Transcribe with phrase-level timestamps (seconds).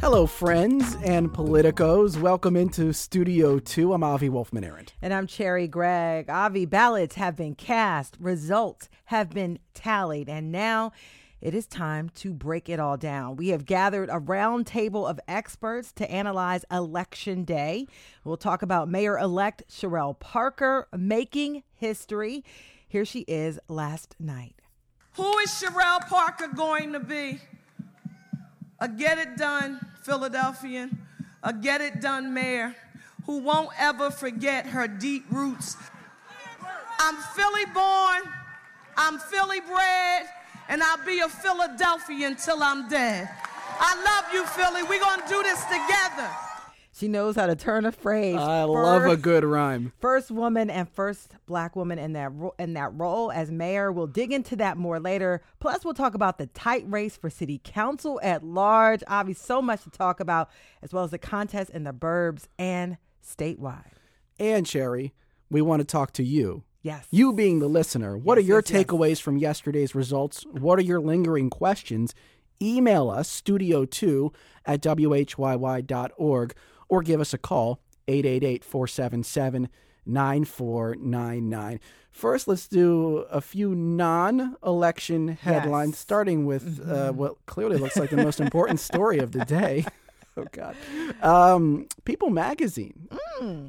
[0.00, 2.18] Hello, friends and politicos.
[2.18, 3.92] Welcome into Studio 2.
[3.92, 4.94] I'm Avi Wolfman Arent.
[5.02, 6.30] And I'm Cherry Gregg.
[6.30, 10.92] Avi, ballots have been cast, results have been tallied, and now
[11.40, 13.36] it is time to break it all down.
[13.36, 17.86] We have gathered a round table of experts to analyze Election Day.
[18.24, 22.44] We'll talk about Mayor elect Cherelle Parker making history.
[22.88, 24.56] Here she is last night.
[25.16, 27.40] Who is Cherelle Parker going to be?
[28.80, 30.98] A get it done Philadelphian,
[31.42, 32.74] a get it done mayor
[33.26, 35.76] who won't ever forget her deep roots.
[36.98, 38.22] I'm Philly born,
[38.96, 40.26] I'm Philly bred,
[40.68, 43.28] and I'll be a Philadelphian till I'm dead.
[43.78, 44.82] I love you, Philly.
[44.82, 46.28] We're going to do this together.
[47.00, 48.36] She knows how to turn a phrase.
[48.36, 49.92] I love a good rhyme.
[50.00, 53.90] First woman and first black woman in that ro- in that role as mayor.
[53.90, 55.40] We'll dig into that more later.
[55.60, 59.02] Plus, we'll talk about the tight race for city council at large.
[59.08, 60.50] Obviously, so much to talk about,
[60.82, 63.92] as well as the contest in the burbs and statewide.
[64.38, 65.14] And Cherry,
[65.50, 66.64] we want to talk to you.
[66.82, 67.06] Yes.
[67.10, 68.84] You being the listener, what Yes, are your yes, yes.
[68.84, 70.44] takeaways from yesterday's results?
[70.50, 72.14] What are your lingering questions?
[72.62, 74.32] Email us, studio2
[74.66, 76.54] at whyy.org,
[76.90, 79.68] or give us a call, 888 477
[80.06, 81.80] 9499.
[82.10, 85.98] First, let's do a few non election headlines, Yes.
[86.00, 89.84] starting with uh, what clearly looks like the most important story of the day.
[90.36, 90.76] Oh, God.
[91.22, 93.08] Um, People magazine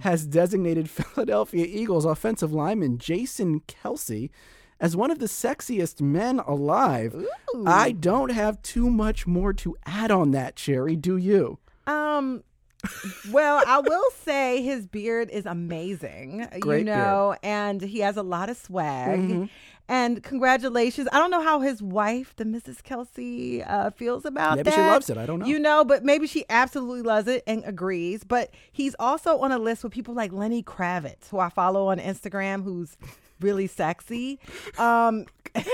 [0.02, 4.30] has designated Philadelphia Eagles offensive lineman Jason Kelce
[4.80, 7.26] as one of the sexiest men alive.
[7.66, 10.96] I don't have too much more to add on that, Cherry.
[10.96, 11.58] Do you?
[11.88, 12.44] Um.
[13.32, 16.48] Well, I will say his beard is amazing.
[16.60, 19.20] Great you know, and he has a lot of swag.
[19.20, 19.46] Mm-hmm.
[19.88, 21.10] And congratulations.
[21.12, 22.82] I don't know how his wife, the Mrs.
[22.82, 24.78] Kelce, uh, feels about Maybe that.
[24.78, 25.18] Maybe she loves it.
[25.18, 25.46] I don't know.
[25.46, 28.24] You know, but maybe she absolutely loves it and agrees.
[28.24, 32.00] But he's also on a list with people like Lenny Kravitz, who I follow on
[32.00, 32.96] Instagram, who's
[33.42, 34.40] really sexy.
[34.78, 35.26] Um,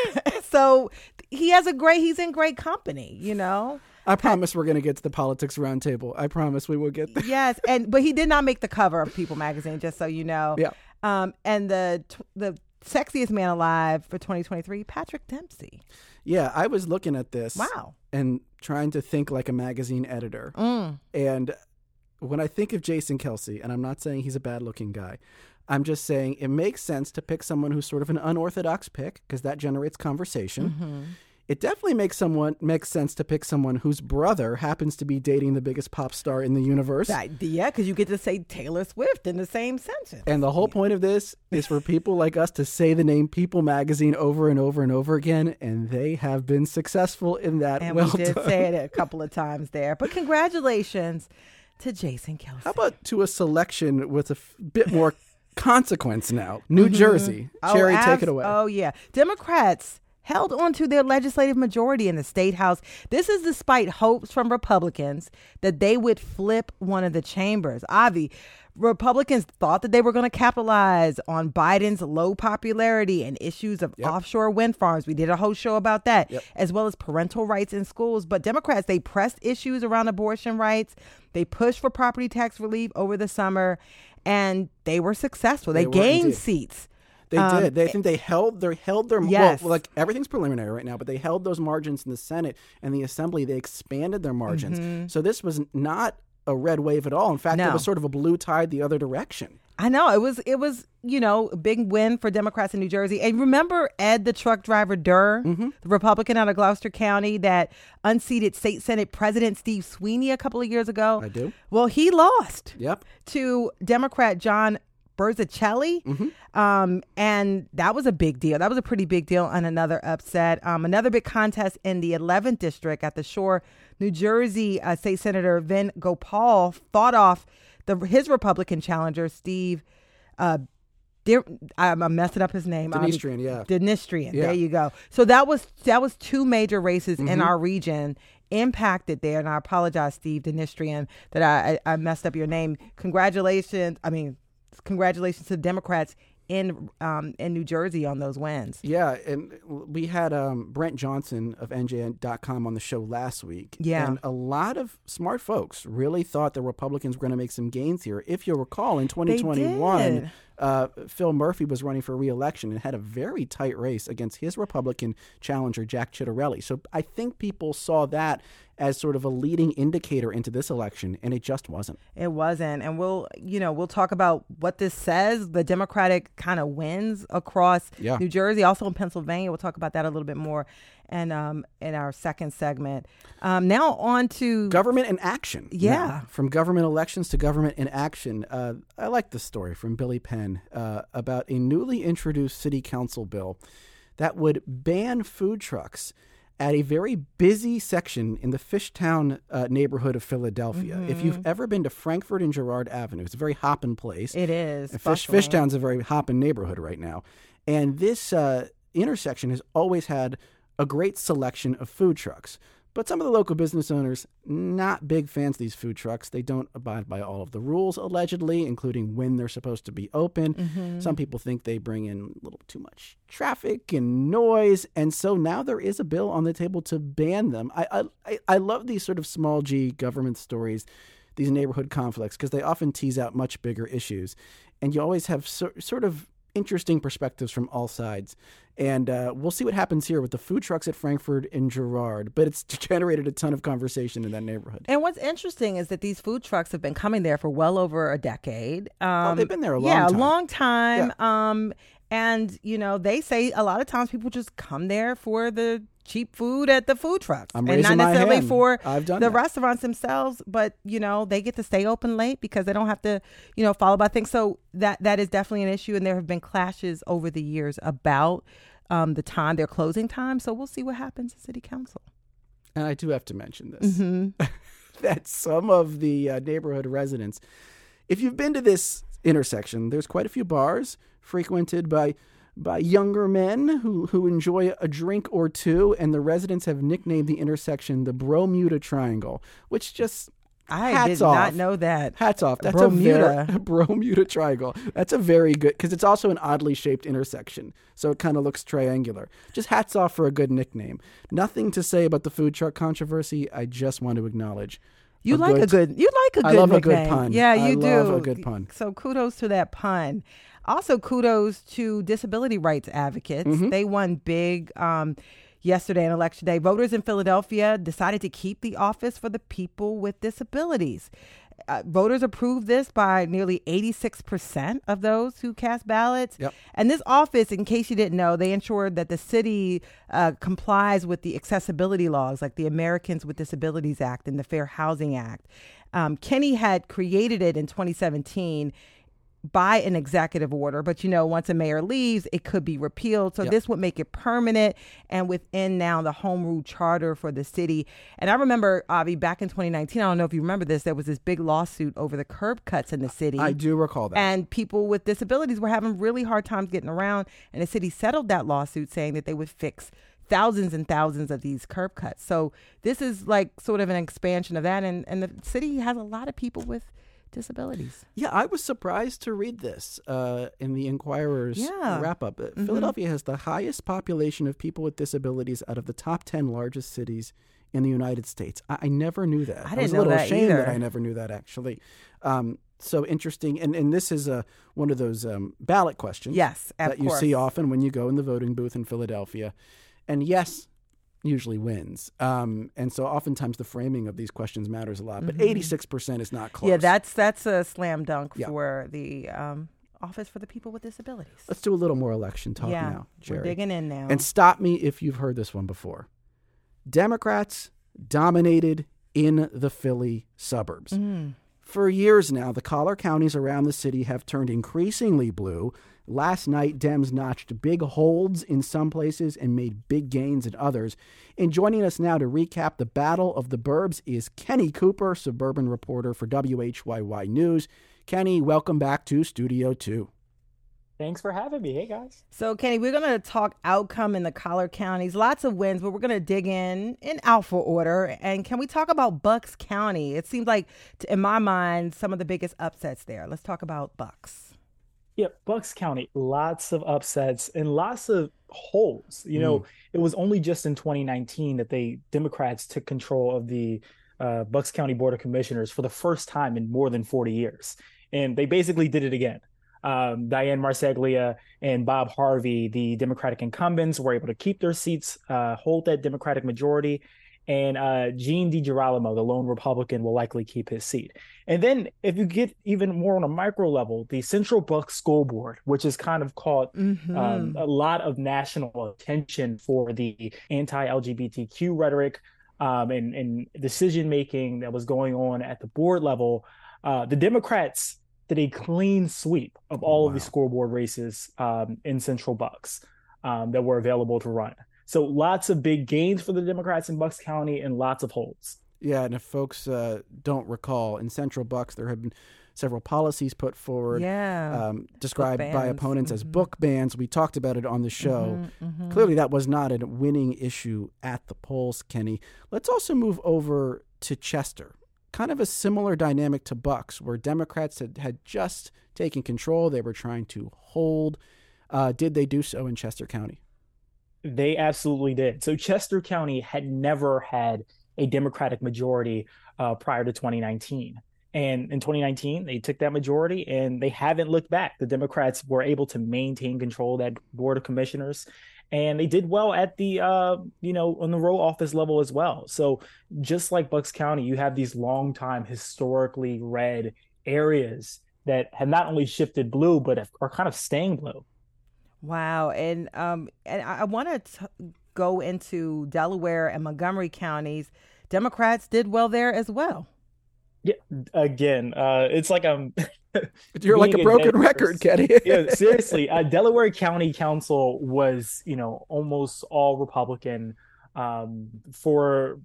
[0.44, 0.90] so
[1.29, 2.00] he has a great.
[2.00, 3.16] He's in great company.
[3.22, 3.79] You know.
[4.07, 6.13] I promise we're going to get to the politics roundtable.
[6.18, 7.25] I promise we will get there.
[7.25, 10.23] yes, and but he did not make the cover of People magazine, just so you
[10.23, 10.56] know.
[10.57, 10.72] Yeah.
[11.03, 12.03] Um, and the
[12.35, 15.81] the sexiest man alive for 2023, Patrick Dempsey.
[16.23, 17.56] Yeah, I was looking at this.
[17.56, 17.96] Wow.
[18.12, 20.53] And trying to think like a magazine editor.
[20.57, 21.00] Mm.
[21.13, 21.53] And
[22.19, 25.19] when I think of Jason Kelce, and I'm not saying he's a bad looking guy,
[25.69, 29.22] I'm just saying it makes sense to pick someone who's sort of an unorthodox pick
[29.28, 30.69] because that generates conversation.
[30.69, 31.01] Mm-hmm.
[31.47, 35.53] It definitely makes someone makes sense to pick someone whose brother happens to be dating
[35.53, 37.08] the biggest pop star in the universe.
[37.08, 40.24] That, yeah, because you get to say Taylor Swift in the same sentence.
[40.28, 43.30] And the whole point of this is for people like us to say the name
[43.30, 47.81] People magazine over and over and over again, and they have been successful in that.
[47.81, 48.46] And well we did done.
[48.46, 49.96] say it a couple of times there.
[49.96, 51.29] But congratulations
[51.79, 52.64] to Jason Kelce.
[52.66, 55.14] How about to a selection with a f- bit more
[55.56, 56.62] consequence now?
[56.68, 56.96] New mm-hmm.
[56.96, 57.50] Jersey.
[57.64, 58.44] Oh, Cherry, take it away.
[58.46, 58.91] Oh, yeah.
[59.14, 62.81] Democrats held on to their legislative majority in the state house.
[63.11, 67.85] This is despite hopes from Republicans that they would flip one of the chambers.
[67.88, 68.29] Avi,
[68.75, 73.95] Republicans thought that they were going to capitalize on Biden's low popularity and issues of
[74.03, 75.07] offshore wind farms.
[75.07, 78.25] We did a whole show about that, as well as parental rights in schools.
[78.25, 80.93] But Democrats, they pressed issues around abortion rights.
[81.31, 83.79] They pushed for property tax relief over the summer,
[84.25, 85.71] and they were successful.
[85.71, 86.89] They, They gained seats.
[87.29, 87.75] They Um, did.
[87.75, 89.61] They think they held their held their Yes.
[89.61, 92.93] well, like everything's preliminary right now, but they held those margins in the Senate and
[92.93, 93.43] the Assembly.
[93.45, 95.11] They expanded their margins.
[95.11, 97.31] So this was not a red wave at all.
[97.31, 97.73] In fact, it Mm-hmm.
[97.73, 99.59] Was sort of a blue tide the other direction.
[99.79, 102.87] I know it was it was you know a big win for Democrats in New
[102.89, 103.21] Jersey.
[103.21, 105.69] And remember Ed, the truck driver Durr, Mm-hmm.
[105.83, 107.71] the Republican out of Gloucester County that
[108.03, 111.19] unseated State Senate President Steve Sweeney a couple of years ago.
[111.21, 111.51] I do.
[111.69, 113.05] Well, he lost Yep.
[113.27, 114.79] to Democrat John
[115.17, 116.03] Burzichelli.
[116.03, 116.59] Mm-hmm.
[116.59, 118.59] Um, and that was a big deal.
[118.59, 120.66] That was a pretty big deal and another upset.
[120.66, 123.64] Um, another big contest in the 11th district at the Shore,
[123.99, 124.81] New Jersey.
[124.81, 127.46] Uh, State Senator Vin Gopal fought off
[127.85, 129.84] the his Republican challenger, Steve.
[130.37, 130.59] Uh,
[131.78, 132.93] I'm, messing up his name.
[132.93, 133.64] Um, yeah.
[133.67, 134.34] Dnistrian.
[134.34, 134.43] Yeah.
[134.43, 134.91] There you go.
[135.09, 137.28] So that was that was two major races Mm-hmm.
[137.28, 138.17] in our region
[138.49, 139.40] impacted there.
[139.40, 142.78] And I apologize, Steve Dnistrian, that I, I, I messed up your name.
[142.96, 143.97] Congratulations.
[144.03, 144.37] I mean,
[144.84, 146.16] congratulations to the Democrats
[146.47, 148.79] in um, in New Jersey on those wins.
[148.82, 153.76] Yeah, and we had um, Brent Johnson of NJN.com on the show last week.
[153.79, 154.08] Yeah.
[154.08, 157.70] And a lot of smart folks really thought the Republicans were going to make some
[157.70, 158.24] gains here.
[158.28, 163.00] If you'll recall, in 2021, uh, Phil Murphy was running for reelection and had a
[163.00, 166.64] very tight race against his Republican challenger, Jack Ciattarelli.
[166.64, 168.41] So I think people saw that
[168.79, 172.00] as sort of a leading indicator into this election, and it just wasn't.
[172.16, 172.84] It wasn't.
[172.84, 175.52] And we'll, you know, we'll talk about what this says.
[175.52, 178.18] The Democratic kind of wins across Yeah.
[178.18, 179.50] New Jersey, also in Pennsylvania.
[179.50, 180.68] We'll talk about that a little bit more
[181.09, 183.06] and um, in our second segment.
[183.41, 185.70] Um, now on to Government in action.
[185.72, 186.08] Yeah.
[186.08, 188.46] Now, from government elections to government in action.
[188.50, 193.26] Uh, I like this story from Billy Penn uh, about a newly introduced city council
[193.26, 193.58] bill
[194.18, 196.14] that would ban food trucks
[196.59, 200.99] at a very busy section in the Fishtown uh, neighborhood of Philadelphia.
[201.07, 204.33] If you've ever been to Frankford and Girard Avenue, it's a very hopping place.
[204.33, 204.91] it is.
[204.91, 205.27] And Fish.
[205.27, 207.23] Fishtown's a very hopping neighborhood right now.
[207.67, 210.37] And this uh, intersection has always had
[210.79, 212.57] a great selection of food trucks.
[212.97, 216.29] But some of the local business owners, not big fans of these food trucks.
[216.29, 220.09] They don't abide by all of the rules, allegedly, including when they're supposed to be
[220.16, 220.55] open.
[220.55, 220.99] Mm-hmm.
[221.02, 224.88] Some people think they bring in a little too much traffic and noise.
[224.96, 227.72] And so now there is a bill on the table to ban them.
[227.76, 230.84] I, I, I love these sort of small g government stories
[231.35, 234.35] these neighborhood conflicts because they often tease out much bigger issues.
[234.82, 238.35] And you always have so, sort of interesting perspectives from all sides.
[238.79, 242.35] And uh, we'll see what happens here with the food trucks at Frankford and Girard.
[242.35, 244.85] But it's generated a ton of conversation in that neighborhood.
[244.87, 248.11] And what's interesting is that these food trucks have been coming there for well over
[248.11, 248.89] a decade.
[249.01, 250.15] Um, Oh, they've been there a long yeah, time.
[250.15, 251.13] a long time.
[251.19, 251.73] Um,
[252.11, 255.81] and you know, they say a lot of times people just come there for the
[256.07, 259.31] cheap food at the food trucks, I'm and not necessarily for the that.
[259.31, 260.41] restaurants themselves.
[260.48, 263.21] But you know, they get to stay open late because they don't have to,
[263.55, 264.31] you know, follow by things.
[264.31, 267.77] So that that is definitely an issue, and there have been clashes over the years
[267.83, 268.43] about.
[268.89, 270.39] Um, the time, their closing time.
[270.39, 272.01] So we'll see what happens at city council.
[272.74, 274.45] And I do have to mention this Mm-hmm.
[275.01, 277.41] that some of the uh, neighborhood residents,
[278.07, 282.15] if you've been to this intersection, there's quite a few bars frequented by
[282.62, 287.27] by younger men who, who enjoy a drink or two, and the residents have nicknamed
[287.27, 290.29] the intersection the Bromuda Triangle, which just
[290.69, 291.36] I hats did off.
[291.36, 292.13] not know that.
[292.17, 292.59] Hats off.
[292.59, 293.43] That's Bromuda.
[293.43, 294.75] a very Bromuda Triangle.
[294.93, 298.43] That's a very good because it's also an oddly shaped intersection, so it kind of
[298.43, 299.29] looks triangular.
[299.53, 301.00] Just hats off for a good nickname.
[301.31, 303.51] Nothing to say about the food truck controversy.
[303.51, 304.81] I just want to acknowledge.
[305.24, 305.98] You like a good.
[305.98, 306.59] You like a I good.
[306.59, 307.33] love a good pun.
[307.33, 308.15] Yeah, I you love do.
[308.15, 308.67] a good pun.
[308.71, 310.24] So kudos to that pun.
[310.67, 313.50] Also, kudos to disability rights advocates.
[313.50, 313.69] Mm-hmm.
[313.69, 315.15] They won big um,
[315.62, 316.58] yesterday on election day.
[316.58, 321.10] Voters in Philadelphia decided to keep the office for the people with disabilities.
[321.67, 326.38] Uh, voters approved this by nearly 86% of those who cast ballots.
[326.39, 326.53] Yep.
[326.75, 329.81] And this office, in case you didn't know, they ensured that the city
[330.12, 334.65] uh, complies with the accessibility laws like the Americans with Disabilities Act and the Fair
[334.65, 335.48] Housing Act.
[335.93, 338.72] Um, Kenney had created it in 2017
[339.43, 343.36] by an executive order, but you know, once a mayor leaves, it could be repealed.
[343.36, 343.51] So Yep.
[343.51, 344.75] this would make it permanent
[345.10, 347.86] and within now the home rule charter for the city.
[348.19, 350.95] And I remember, Avi, back in 2019, I don't know if you remember this, there
[350.95, 353.39] was this big lawsuit over the curb cuts in the city.
[353.39, 354.17] I do recall that.
[354.17, 357.27] And people with disabilities were having really hard times getting around.
[357.53, 359.91] And the city settled that lawsuit saying that they would fix
[360.29, 362.24] thousands and thousands of these curb cuts.
[362.24, 364.83] So this is like sort of an expansion of that.
[364.83, 366.91] And, and the city has a lot of people with
[367.32, 368.06] disabilities.
[368.15, 372.00] Yeah, I was surprised to read this uh, in the Inquirer's Yeah.
[372.00, 372.39] wrap up.
[372.56, 376.91] Philadelphia has the highest population of people with disabilities out of the top 10 largest
[376.94, 377.34] cities
[377.74, 378.62] in the United States.
[378.69, 379.65] I, I never knew that.
[379.65, 380.69] I was didn't a know little that ashamed that.
[380.69, 381.79] I never knew that, actually.
[382.22, 383.60] Um, so interesting.
[383.60, 384.43] And, and this is uh,
[384.75, 387.19] one of those um, ballot questions Yes, that you course.
[387.19, 389.53] see often when you go in the voting booth in Philadelphia.
[390.07, 390.67] And yes,
[391.24, 392.12] usually wins.
[392.19, 395.25] Um, and so oftentimes the framing of these questions matters a lot.
[395.25, 396.67] But 86% is not close.
[396.67, 396.71] Mm-hmm.
[396.71, 398.47] Yeah, that's that's a slam dunk Yeah.
[398.47, 399.69] for the um,
[400.01, 401.33] Office for the People with Disabilities.
[401.47, 404.07] Let's do a little more election talk yeah, now, we're digging in now.
[404.09, 406.07] And stop me if you've heard this one before.
[406.89, 407.71] Democrats
[408.07, 410.93] dominated in the Philly suburbs.
[410.93, 411.33] Mm.
[411.67, 415.74] For years now, the collar counties around the city have turned increasingly blue.
[416.07, 420.95] Last night, Dems notched big holds in some places and made big gains in others.
[421.38, 425.67] And joining us now to recap the Battle of the Burbs is Kenny Cooper, suburban
[425.67, 427.67] reporter for WHYY News.
[428.05, 430.07] Kenny, welcome back to Studio 2.
[430.97, 431.73] Thanks for having me.
[431.73, 432.23] Hey, guys.
[432.31, 435.15] So, Kenny, we're going to talk outcome in the collar counties.
[435.15, 438.17] Lots of wins, but we're going to dig in in alpha order.
[438.19, 440.15] And can we talk about Bucks County?
[440.15, 440.67] It seems like,
[441.07, 443.27] in my mind, some of the biggest upsets there.
[443.27, 444.55] Let's talk about Bucks.
[445.17, 449.23] Yeah, Bucks County, lots of upsets and lots of holes.
[449.27, 453.81] You know, it was only just in 2019 that they Democrats took control of the
[454.19, 457.77] uh, Bucks County Board of Commissioners for the first time in more than 40 years,
[458.13, 459.39] and they basically did it again.
[459.88, 465.17] Um, Diane Marseglia and Bob Harvey, the Democratic incumbents, were able to keep their seats,
[465.29, 467.01] uh, hold that Democratic majority,
[467.48, 471.13] and uh, Gene DiGirolamo, the lone Republican, will likely keep his seat.
[471.48, 475.24] And then, if you get even more on a micro level, the Central Bucks School
[475.24, 477.15] Board, which has kind of caught mm-hmm.
[477.15, 482.20] um, a lot of national attention for the anti-LGBTQ rhetoric
[482.60, 486.44] um, and, and decision making that was going on at the board level,
[486.84, 490.07] uh, the Democrats did a clean sweep of all wow.
[490.10, 492.86] of the scoreboard races um, in Central Bucks
[493.24, 494.55] um, that were available to run.
[494.86, 498.57] So lots of big gains for the Democrats in Bucks County and lots of holds.
[498.79, 502.13] Yeah, and if folks uh, don't recall, in Central Bucks there have been
[502.53, 504.67] several policies put forward, yeah.
[504.67, 506.15] um, described by opponents mm-hmm.
[506.15, 506.98] as book bans.
[506.98, 508.50] We talked about it on the show.
[508.62, 508.91] Mm-hmm, mm-hmm.
[508.91, 512.19] Clearly, that was not a winning issue at the polls, Kenny.
[512.50, 514.75] Let's also move over to Chester.
[515.17, 519.71] Kind of a similar dynamic to Bucks, where Democrats had, had just taken control.
[519.71, 521.17] They were trying to hold.
[521.71, 523.41] Uh, did they do so in Chester County?
[524.24, 525.43] They absolutely did.
[525.43, 527.63] So Chester County had never had
[527.97, 529.25] a Democratic majority
[529.57, 531.01] uh, prior to 2019.
[531.33, 534.77] And in 2019, they took that majority and they haven't looked back.
[534.77, 538.27] The Democrats were able to maintain control of that board of commissioners.
[538.71, 542.12] And they did well at the, uh, you know, on the row office level as
[542.12, 542.47] well.
[542.47, 542.81] So
[543.21, 546.93] just like Bucks County, you have these long time historically red
[547.25, 551.24] areas that have not only shifted blue, but are kind of staying blue.
[552.01, 554.50] Wow, and um, and I, I want to
[554.93, 557.71] go into Delaware and Montgomery counties.
[558.09, 559.88] Democrats did well there as well.
[560.67, 560.74] Yeah,
[561.13, 562.74] again, uh, it's like I'm.
[563.62, 565.07] You're like a broken record, Kenny.
[565.25, 566.09] yeah, seriously.
[566.09, 570.55] Uh, Delaware County Council was, you know, almost all Republican
[570.93, 572.39] um, for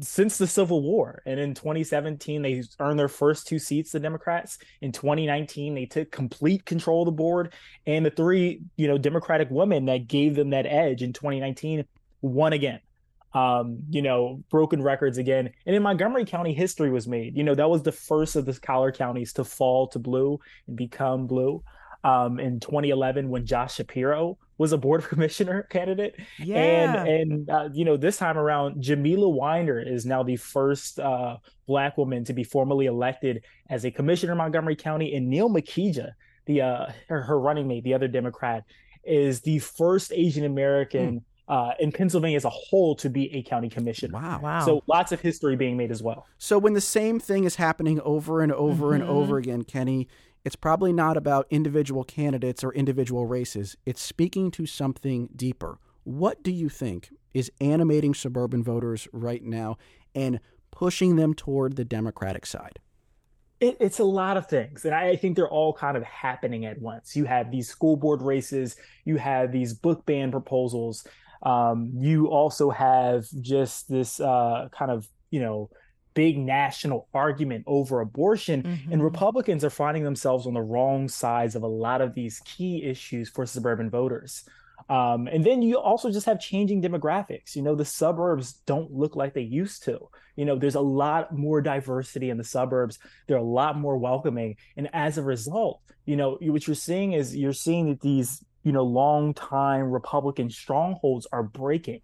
[0.00, 1.22] since the Civil War.
[1.26, 4.58] And in 2017, they earned their first two seats, the Democrats.
[4.80, 7.52] In 2019, they took complete control of the board.
[7.86, 11.84] And the three, you know, Democratic women that gave them that edge in 2019
[12.22, 12.80] won again.
[13.36, 15.50] Um, you know, broken records again.
[15.66, 17.36] And in Montgomery County, history was made.
[17.36, 20.76] You know, that was the first of the collar counties to fall to blue and
[20.76, 21.62] become blue
[22.06, 26.14] um, in 2011 when Josh Shapiro was a board of commissioner candidate.
[26.38, 26.56] Yeah.
[26.56, 31.38] And and uh, you know this time around, Jamila Winder is now the first uh,
[31.66, 36.12] black woman to be formally elected as a commissioner in Montgomery County, and Neil Makhija,
[36.46, 38.64] the uh, her, her running mate, the other Democrat,
[39.04, 41.20] is the first Asian American.
[41.20, 41.22] Mm.
[41.48, 44.14] Uh, in Pennsylvania as a whole to be a county commissioner.
[44.14, 44.40] Wow.
[44.42, 44.64] wow.
[44.64, 46.26] So lots of history being made as well.
[46.38, 49.02] So when the same thing is happening over and over mm-hmm.
[49.02, 50.08] and over again, Kenny,
[50.44, 53.76] it's probably not about individual candidates or individual races.
[53.84, 55.78] It's speaking to something deeper.
[56.04, 59.76] What do you think is animating suburban voters right now
[60.14, 60.38] and
[60.70, 62.78] pushing them toward the Democratic side?
[63.58, 64.84] It, it's a lot of things.
[64.84, 67.16] And I, I think they're all kind of happening at once.
[67.16, 71.06] You have these school board races, you have these book ban proposals.
[71.42, 75.70] Um, you also have just this uh, kind of, you know,
[76.14, 78.90] big national argument over abortion mm-hmm.
[78.90, 82.82] and republicans are finding themselves on the wrong sides of a lot of these key
[82.82, 84.44] issues for suburban voters.
[84.88, 87.54] Um, and then you also just have changing demographics.
[87.54, 90.08] You know the suburbs don't look like they used to.
[90.36, 92.98] You know there's a lot more diversity in the suburbs.
[93.26, 94.56] They're a lot more welcoming.
[94.76, 98.72] And as a result you know what you're seeing is you're seeing that these you
[98.72, 102.02] know long time republican strongholds are breaking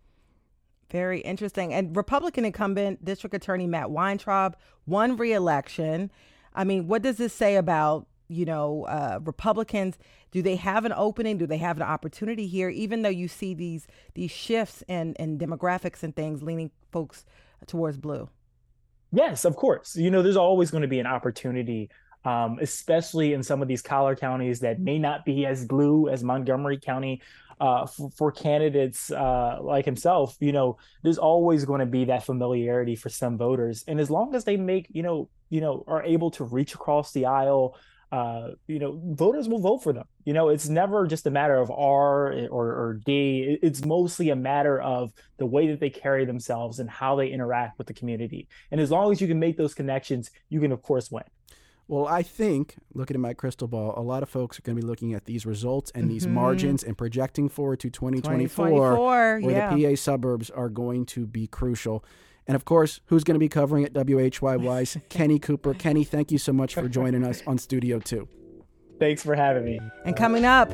[0.93, 1.73] very interesting.
[1.73, 4.55] And Republican incumbent District Attorney Matt Weintraub
[4.87, 6.11] won re-election.
[6.55, 9.97] I mean, what does this say about you know uh, Republicans?
[10.31, 11.39] Do they have an opening?
[11.39, 12.69] Do they have an opportunity here?
[12.69, 17.25] Even though you see these these shifts in in demographics and things leaning folks
[17.67, 18.29] towards blue.
[19.13, 19.97] Yes, of course.
[19.97, 21.89] You know, there's always going to be an opportunity
[22.25, 26.23] um, especially in some of these collar counties that may not be as blue as
[26.23, 27.23] Montgomery County
[27.61, 32.25] uh, for, for, candidates uh, like himself, you know, there's always going to be that
[32.25, 36.03] familiarity for some voters, and as long as they make, you know, you know, are
[36.03, 37.77] able to reach across the aisle,
[38.13, 40.05] uh, you know, voters will vote for them.
[40.25, 43.59] You know, it's never just a matter of R or, or D.
[43.63, 47.79] It's mostly a matter of the way that they carry themselves and how they interact
[47.79, 48.49] with the community.
[48.71, 51.25] And as long as you can make those connections, you can, of course, win.
[51.93, 54.81] Well, I think, looking at my crystal ball, a lot of folks are going to
[54.81, 56.13] be looking at these results and mm-hmm.
[56.15, 59.77] these margins and projecting forward to 2024, 2024 where yeah.
[59.77, 62.03] the PA suburbs are going to be crucial.
[62.47, 63.93] And of course, who's going to be covering it?
[63.93, 65.75] WHYY's Kenny Cooper.
[65.75, 68.27] Kenny, thank you so much for joining us on Studio 2.
[68.99, 69.81] Thanks for having me.
[70.05, 70.71] And coming up,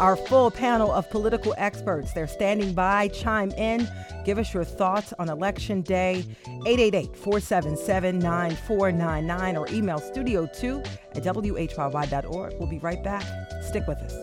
[0.00, 2.12] our full panel of political experts.
[2.12, 3.08] They're standing by.
[3.08, 3.88] Chime in.
[4.24, 6.24] Give us your thoughts on Election Day.
[6.66, 12.54] 888 477 9499 or email studio2 at whyy.org.
[12.58, 13.24] We'll be right back.
[13.62, 14.14] Stick with us.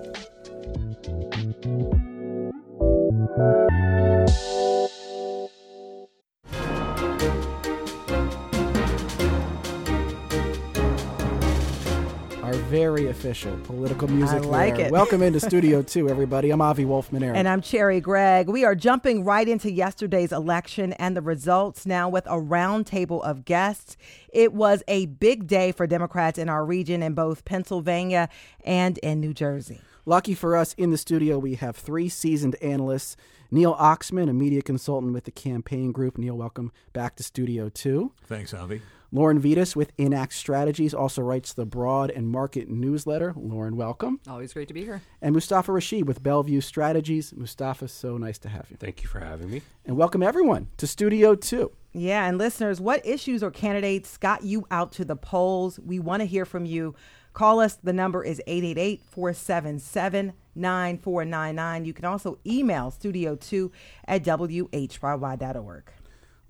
[12.71, 14.43] Very official political music.
[14.43, 14.85] I like there.
[14.85, 14.91] it.
[14.93, 16.51] Welcome into Studio 2, everybody.
[16.51, 17.35] I'm Avi Wolfman Arent.
[17.35, 18.47] And I'm Cherry Gregg.
[18.47, 23.43] We are jumping right into yesterday's election and the results now with a roundtable of
[23.43, 23.97] guests.
[24.31, 28.29] It was a big day for Democrats in our region in both Pennsylvania
[28.63, 29.81] and in New Jersey.
[30.05, 33.17] Lucky for us, in the studio, we have three seasoned analysts.
[33.51, 36.17] Neil Oxman, a media consultant with the campaign group.
[36.17, 38.13] Neil, welcome back to Studio 2.
[38.23, 38.81] Thanks, Avi.
[39.13, 43.33] Lauren Vidas with Inact Strategies also writes the Broad and Market newsletter.
[43.35, 44.21] Lauren, welcome.
[44.25, 45.01] Always great to be here.
[45.21, 47.33] And Mustafa Rashed with Bellevue Strategies.
[47.35, 48.77] Mustafa, so nice to have you.
[48.77, 49.63] Thank you for having me.
[49.85, 51.69] And welcome everyone to Studio 2.
[51.91, 55.77] Yeah, and listeners, what issues or candidates got you out to the polls?
[55.77, 56.95] We want to hear from you.
[57.33, 57.77] Call us.
[57.83, 61.83] The number is 888 477 9499.
[61.83, 63.71] You can also email studio2
[64.07, 65.91] at whyy.org.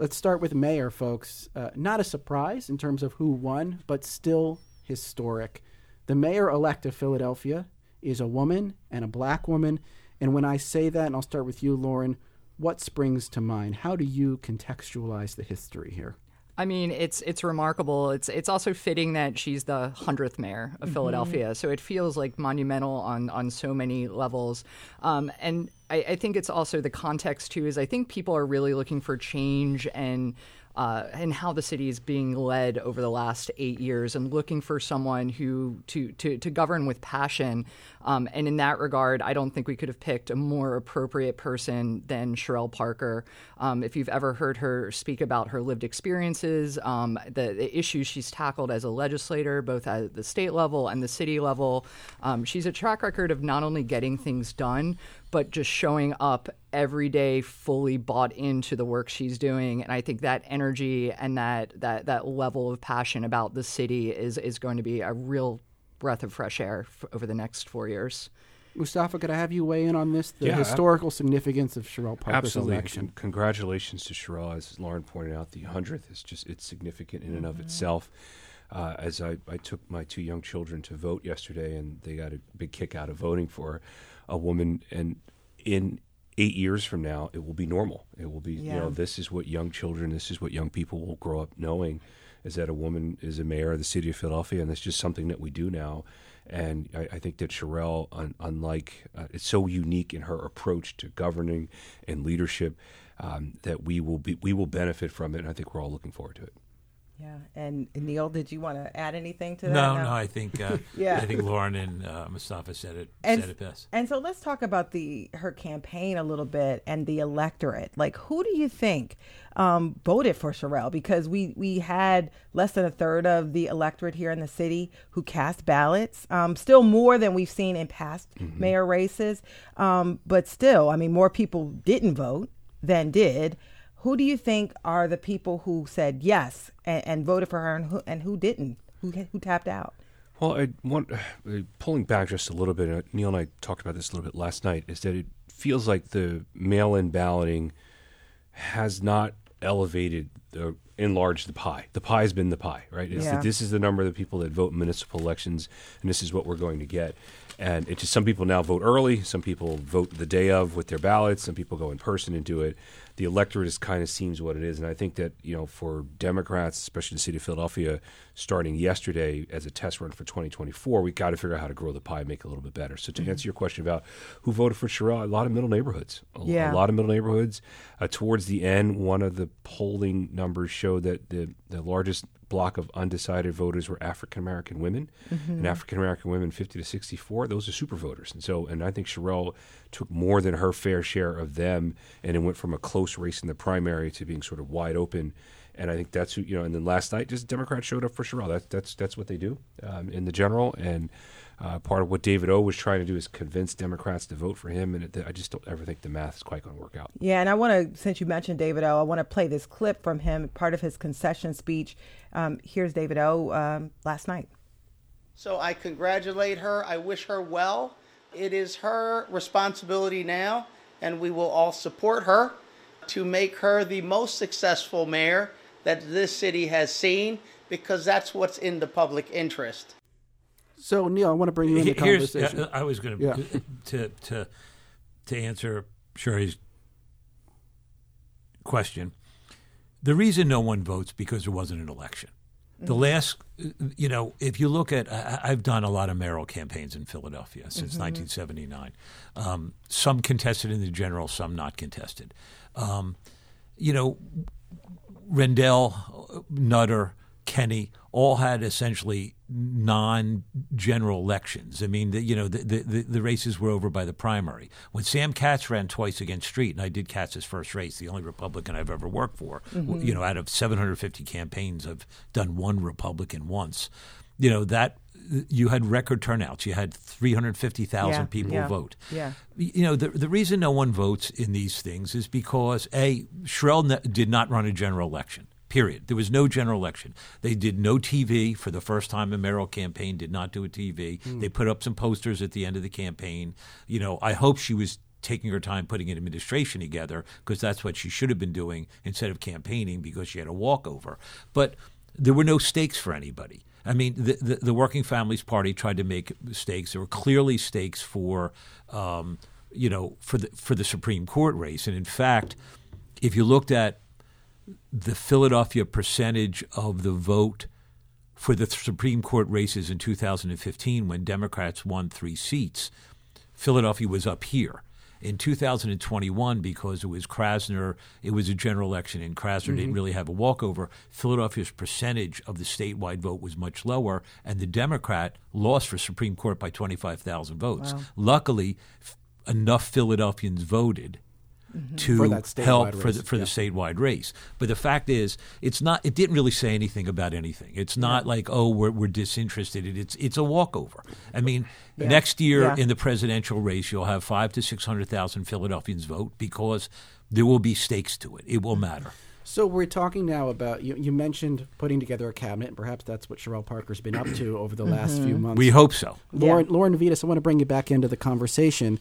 [0.01, 1.47] Let's start with mayor, folks.
[1.55, 5.61] Uh, not a surprise in terms of who won, but still historic.
[6.07, 7.67] The mayor elect of Philadelphia
[8.01, 9.79] is a woman and a black woman.
[10.19, 12.17] And when I say that, and I'll start with you, Lauren,
[12.57, 13.75] what springs to mind?
[13.75, 16.15] How do you contextualize the history here?
[16.61, 18.11] I mean, it's it's remarkable.
[18.11, 22.37] It's it's also fitting that she's the hundredth mayor of Philadelphia, so it feels like
[22.37, 24.63] monumental on on so many levels.
[25.01, 27.65] Um, and I, I think it's also the context too.
[27.65, 30.35] Is I think people are really looking for change and.
[30.75, 34.61] Uh, and how the city is being led over the last eight years, and looking
[34.61, 37.65] for someone who to to, to govern with passion.
[38.03, 41.37] Um, and in that regard, I don't think we could have picked a more appropriate
[41.37, 43.25] person than Cherelle Parker.
[43.59, 48.07] Um, if you've ever heard her speak about her lived experiences, um, the, the, issues
[48.07, 51.85] she's tackled as a legislator, both at the state level and the city level,
[52.23, 54.97] um, she's a track record of not only getting things done,
[55.31, 59.99] but just showing up every day fully bought into the work she's doing and i
[60.01, 64.59] think that energy and that that that level of passion about the city is is
[64.59, 65.59] going to be a real
[65.99, 68.29] breath of fresh air f- over the next four years
[68.73, 70.31] Mustafa, could I have you weigh in on this?
[70.31, 72.75] The Yeah, historical significance of Cherelle Parker's Absolutely.
[72.75, 73.07] election.
[73.07, 74.55] Con- Congratulations to Cherelle.
[74.55, 78.09] As Lauren pointed out, the 100th is just, it's significant in and of itself.
[78.71, 82.31] Uh, as I, I took my two young children to vote yesterday, and they got
[82.31, 83.81] a big kick out of voting for
[84.27, 84.83] a woman.
[84.91, 85.17] And
[85.63, 85.99] in
[86.37, 88.05] eight years from now, it will be normal.
[88.17, 91.05] It will be, you know, this is what young children, this is what young people
[91.05, 92.01] will grow up knowing
[92.43, 94.99] is that a woman is a mayor of the city of Philadelphia, and that's just
[94.99, 96.03] something that we do now.
[96.47, 100.97] And I, I think that Cherelle, un, unlike, uh, it's so unique in her approach
[100.97, 101.69] to governing
[102.07, 102.77] and leadership
[103.19, 105.39] um, that we will be, we will benefit from it.
[105.39, 106.53] And I think we're all looking forward to it.
[107.21, 107.37] Yeah.
[107.55, 109.73] And Neil, did you want to add anything to that?
[109.73, 111.17] No, no, I think uh, Yeah.
[111.17, 113.87] I think Lauren and uh, Mustafa said it and, said it best.
[113.91, 117.91] And so let's talk about the her campaign a little bit and the electorate.
[117.95, 119.17] Like, who do you think
[119.55, 120.91] um, voted for Cherelle?
[120.91, 124.91] Because we we had less than a third of the electorate here in the city
[125.11, 126.25] who cast ballots.
[126.29, 129.41] Um, still more than we've seen in past mayor races,
[129.77, 132.49] um, but still, I mean, more people didn't vote
[132.81, 133.57] than did.
[134.01, 137.75] Who do you think are the people who said yes and, and voted for her,
[137.75, 138.77] and who and who didn't?
[139.01, 139.93] Who who tapped out?
[140.39, 141.17] Well, I want uh,
[141.77, 142.89] pulling back just a little bit.
[142.89, 144.85] Uh, Neil and I talked about this a little bit last night.
[144.87, 147.71] Is that it feels like the mail-in balloting
[148.53, 151.85] has not elevated the enlarged the pie.
[151.93, 153.09] The pie has been the pie, right?
[153.09, 153.19] Yeah.
[153.21, 155.67] that this is the number of the people that vote in municipal elections,
[156.01, 157.15] and this is what we're going to get.
[157.61, 160.87] And it just some people now vote early, some people vote the day of with
[160.87, 162.75] their ballots, some people go in person and do it.
[163.17, 165.67] The electorate is kind of seems what it is, and I think that you know
[165.67, 168.01] for Democrats, especially the city of Philadelphia,
[168.33, 171.75] starting yesterday as a test run for 2024, we got to figure out how to
[171.75, 172.97] grow the pie, and make it a little bit better.
[172.97, 174.03] So to answer your question about
[174.41, 176.73] who voted for Cherelle, a lot of middle neighborhoods, a, Yeah.
[176.73, 177.61] a lot of middle neighborhoods.
[177.99, 182.77] Uh, towards the end, one of the polling numbers showed that the the largest block
[182.77, 185.09] of undecided voters were African American women,
[185.47, 187.47] and African American women 50 to 64.
[187.47, 189.55] Those are super voters, and so and I think Cherelle
[189.91, 193.41] took more than her fair share of them, and it went from a close race
[193.41, 195.33] in the primary to being sort of wide open.
[195.75, 196.65] And I think that's who you know.
[196.65, 198.49] And then last night, just Democrats showed up for Cherelle.
[198.49, 200.75] That's that's that's what they do um, in the general.
[200.77, 201.09] And
[201.63, 204.57] uh, part of what David O was trying to do is convince Democrats to vote
[204.57, 204.95] for him.
[204.95, 207.11] And it, I just don't ever think the math is quite going to work out.
[207.19, 209.65] Yeah, and I want to, since you mentioned David O, I want to play this
[209.65, 211.95] clip from him, part of his concession speech.
[212.33, 214.49] Um, here's David O um, last night.
[215.35, 216.83] So I congratulate her.
[216.85, 217.95] I wish her well.
[218.33, 220.67] It is her responsibility now,
[221.01, 222.53] and we will all support her
[223.07, 225.51] to make her the most successful mayor
[225.83, 229.95] that this city has seen because that's what's in the public interest.
[230.81, 232.61] So, Neil, I want to bring you in the Here's conversation.
[232.63, 233.33] uh, I was going Yeah.
[233.33, 234.47] to to to
[235.27, 236.57] to answer Cherry's
[238.63, 239.11] question.
[240.03, 242.29] the reason no one votes because there wasn't an election.
[242.83, 243.37] The last,
[243.95, 247.05] you know, if you look at, I, I've done a lot of mayoral campaigns in
[247.05, 248.93] Philadelphia since 1979.
[249.35, 252.33] Um, some contested in the general, some not contested.
[252.75, 253.17] Um,
[253.77, 254.17] you know,
[255.29, 257.13] Rendell, Nutter,
[257.45, 261.83] Kenney all had essentially non-general elections.
[261.83, 264.69] I mean, the, you know, the, the the races were over by the primary.
[264.91, 268.21] When Sam Katz ran twice against Street, and I did Katz's first race, the only
[268.21, 269.61] Republican I've ever worked for.
[269.73, 270.01] Mm-hmm.
[270.01, 273.89] You know, out of 750 campaigns, I've done one Republican once.
[274.37, 274.97] You know that
[275.49, 276.65] you had record turnouts.
[276.65, 278.95] You had 350,000 Yeah, people yeah, vote.
[279.11, 279.33] yeah.
[279.55, 283.85] You know, the, the reason no one votes in these things is because, A, Cherelle
[283.85, 286.07] ne- did not run a general election, period.
[286.07, 287.15] There was no general election.
[287.41, 289.31] They did no TV for the first time.
[289.31, 291.21] A mayoral campaign did not do a TV.
[291.39, 293.55] They put up some posters at the end of the campaign.
[293.87, 297.85] You know, I hope she was taking her time putting an administration together because that's
[297.85, 301.17] what she should have been doing instead of campaigning because she had a walkover.
[301.53, 301.75] But
[302.19, 303.61] there were no stakes for anybody.
[303.85, 306.91] I mean, the, the, the Working Families Party tried to make stakes.
[306.91, 308.51] There were clearly stakes for,
[308.89, 309.39] um,
[309.71, 311.87] you know, for the for the Supreme Court race.
[311.87, 312.57] And in fact,
[313.21, 314.01] if you looked at
[314.91, 317.67] the Philadelphia percentage of the vote
[318.41, 322.89] for the Supreme Court races in 2015, when Democrats won three seats,
[323.53, 324.81] Philadelphia was up here.
[325.21, 327.93] In 2021, because it was Krasner,
[328.23, 329.93] it was a general election, and Krasner didn't mm-hmm.
[329.93, 330.89] really have a walkover.
[331.11, 336.35] Philadelphia's percentage of the statewide vote was much lower, and the Democrat lost for Supreme
[336.35, 337.93] Court by 25,000 votes.
[338.15, 341.19] Luckily, f- enough Philadelphians voted
[341.75, 341.95] Mm-hmm.
[341.95, 343.41] to For that help for the, for yeah.
[343.41, 344.33] the statewide race.
[344.59, 346.01] But the fact is, it's not.
[346.03, 347.71] It didn't really say anything about anything.
[347.75, 349.85] It's not like oh we're we're disinterested.
[349.85, 351.01] It's it's a walkover.
[351.33, 352.75] I mean, next year Yeah.
[352.77, 356.89] in the presidential race, you'll have five to six hundred thousand Philadelphians vote because
[357.31, 358.43] there will be stakes to it.
[358.45, 359.11] It will matter.
[359.43, 360.95] So we're talking now about you.
[360.95, 364.57] You mentioned putting together a cabinet, and perhaps that's what Cherelle Parker's been up to
[364.57, 365.41] over the last few mm-hmm.
[365.41, 365.59] months.
[365.59, 366.17] We hope so.
[366.31, 368.99] Lauren, Lauren Vidas, I want to bring you back into the conversation.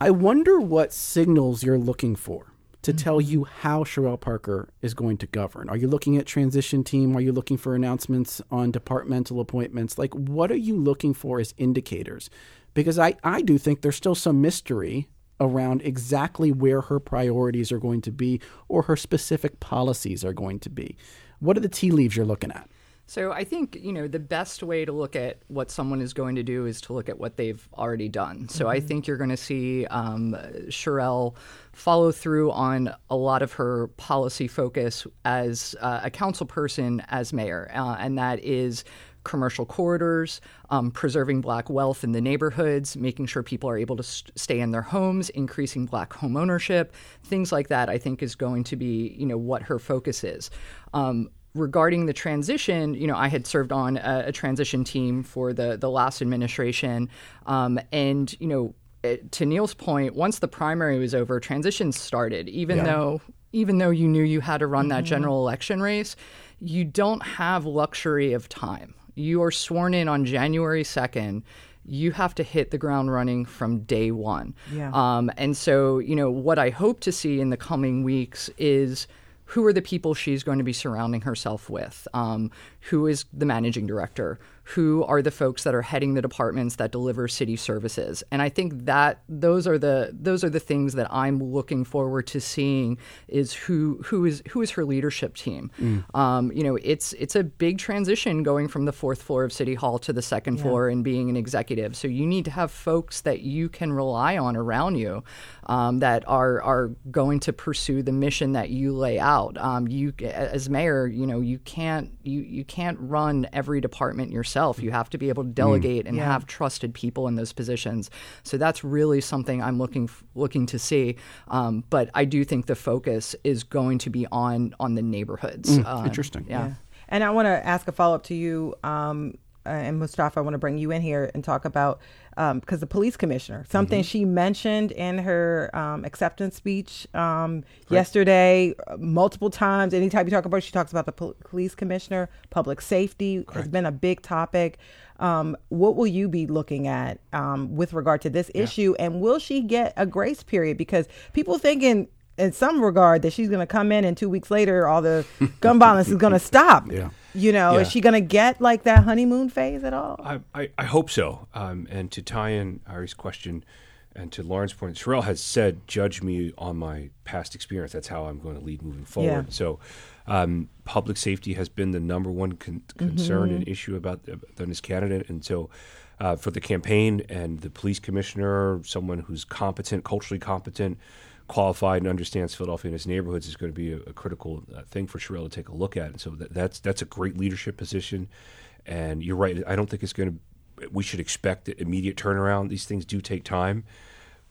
[0.00, 2.52] I wonder what signals you're looking for
[2.82, 3.02] to mm-hmm.
[3.02, 5.68] tell you how Cherelle Parker is going to govern.
[5.68, 7.16] Are you looking at transition team?
[7.16, 9.96] Are you looking for announcements on departmental appointments?
[9.96, 12.28] Like, what are you looking for as indicators?
[12.74, 15.08] Because I, I do think there's still some mystery
[15.40, 20.58] around exactly where her priorities are going to be or her specific policies are going
[20.60, 20.96] to be.
[21.38, 22.68] What are the tea leaves you're looking at?
[23.06, 26.36] So I think you know the best way to look at what someone is going
[26.36, 28.48] to do is to look at what they've already done.
[28.48, 30.36] So I think you're going to see um,
[30.68, 31.34] Cherelle
[31.72, 37.32] follow through on a lot of her policy focus as uh, a council person, as
[37.32, 38.84] mayor, uh, and that is
[39.24, 40.40] commercial corridors,
[40.70, 44.60] um, preserving black wealth in the neighborhoods, making sure people are able to st- stay
[44.60, 47.88] in their homes, increasing black home ownership, things like that.
[47.88, 50.50] I think is going to be you know what her focus is.
[50.92, 55.52] Um, regarding the transition, you know, I had served on a, a transition team for
[55.52, 57.08] the the last administration,
[57.46, 62.48] um, and you know, it, to Neil's point, once the primary was over, transition started.
[62.48, 63.20] Even though
[63.52, 66.16] even though you knew you had to run that general election race,
[66.60, 68.94] you don't have luxury of time.
[69.14, 71.44] You are sworn in on January second.
[71.86, 74.56] You have to hit the ground running from day one.
[74.72, 74.90] Yeah.
[74.92, 79.06] Um, and so, you know, what I hope to see in the coming weeks is
[79.46, 82.08] who are the people she's going to be surrounding herself with?
[82.14, 82.50] Um,
[82.90, 84.38] who is the managing director?
[84.68, 88.22] Who are the folks that are heading the departments that deliver city services?
[88.30, 92.26] And I think that those are the those are the things that I'm looking forward
[92.28, 92.96] to seeing
[93.28, 95.70] is who who is who is her leadership team.
[96.14, 99.74] Um, you know, it's it's a big transition going from the fourth floor of City
[99.74, 101.94] Hall to the second floor and being an executive.
[101.94, 105.22] So you need to have folks that you can rely on around you
[105.66, 109.56] um, that are are going to pursue the mission that you lay out.
[109.58, 114.80] Um, you as mayor, you know, you can't you you can't run every department yourself.
[114.80, 118.10] You have to be able to delegate and have trusted people in those positions.
[118.42, 121.16] So that's really something I'm looking looking to see.
[121.48, 125.78] Um, but I do think the focus is going to be on on the neighborhoods.
[125.84, 126.46] Uh, Interesting.
[126.48, 126.74] yeah.
[127.08, 129.34] And I want to ask a follow up to you, um,
[129.66, 130.40] uh, and Mustafa.
[130.40, 132.00] I want to bring you in here and talk about
[132.36, 138.96] because the police commissioner, something she mentioned in her um, acceptance speech um, yesterday, uh,
[138.96, 139.94] multiple times.
[139.94, 143.68] Anytime you talk about, it, she talks about the pol- police commissioner, public safety has
[143.68, 144.78] been a big topic.
[145.20, 149.38] Um, what will you be looking at um, with regard to this issue, and will
[149.38, 150.76] she get a grace period?
[150.76, 154.50] Because people thinking in some regard that she's going to come in and two weeks
[154.50, 155.24] later all the
[155.60, 156.90] gun violence is going to stop.
[156.90, 157.10] Yeah.
[157.34, 160.20] You know, is she going to get like that honeymoon phase at all?
[160.22, 161.48] I, I, I hope so.
[161.54, 163.64] Um, and to tie in Ari's question,
[164.16, 167.92] And to Lauren's point, Cherelle has said, "Judge me on my past experience.
[167.92, 169.50] That's how I'm going to lead moving forward." Yeah.
[169.50, 169.80] So,
[170.28, 174.20] um, public safety has been the number one con- concern and issue about
[174.56, 175.70] this candidate, and so.
[176.20, 180.96] Uh, for the campaign and the police commissioner, someone who's competent, culturally competent,
[181.54, 184.82] qualified, and understands Philadelphia and its neighborhoods is going to be a, a critical uh,
[184.82, 186.10] thing for Cherelle to take a look at.
[186.10, 188.28] And so that, that's that's a great leadership position.
[188.84, 189.62] And you're right.
[189.64, 190.88] I don't think it's going to.
[190.90, 192.70] We should expect immediate turnaround.
[192.70, 193.84] These things do take time.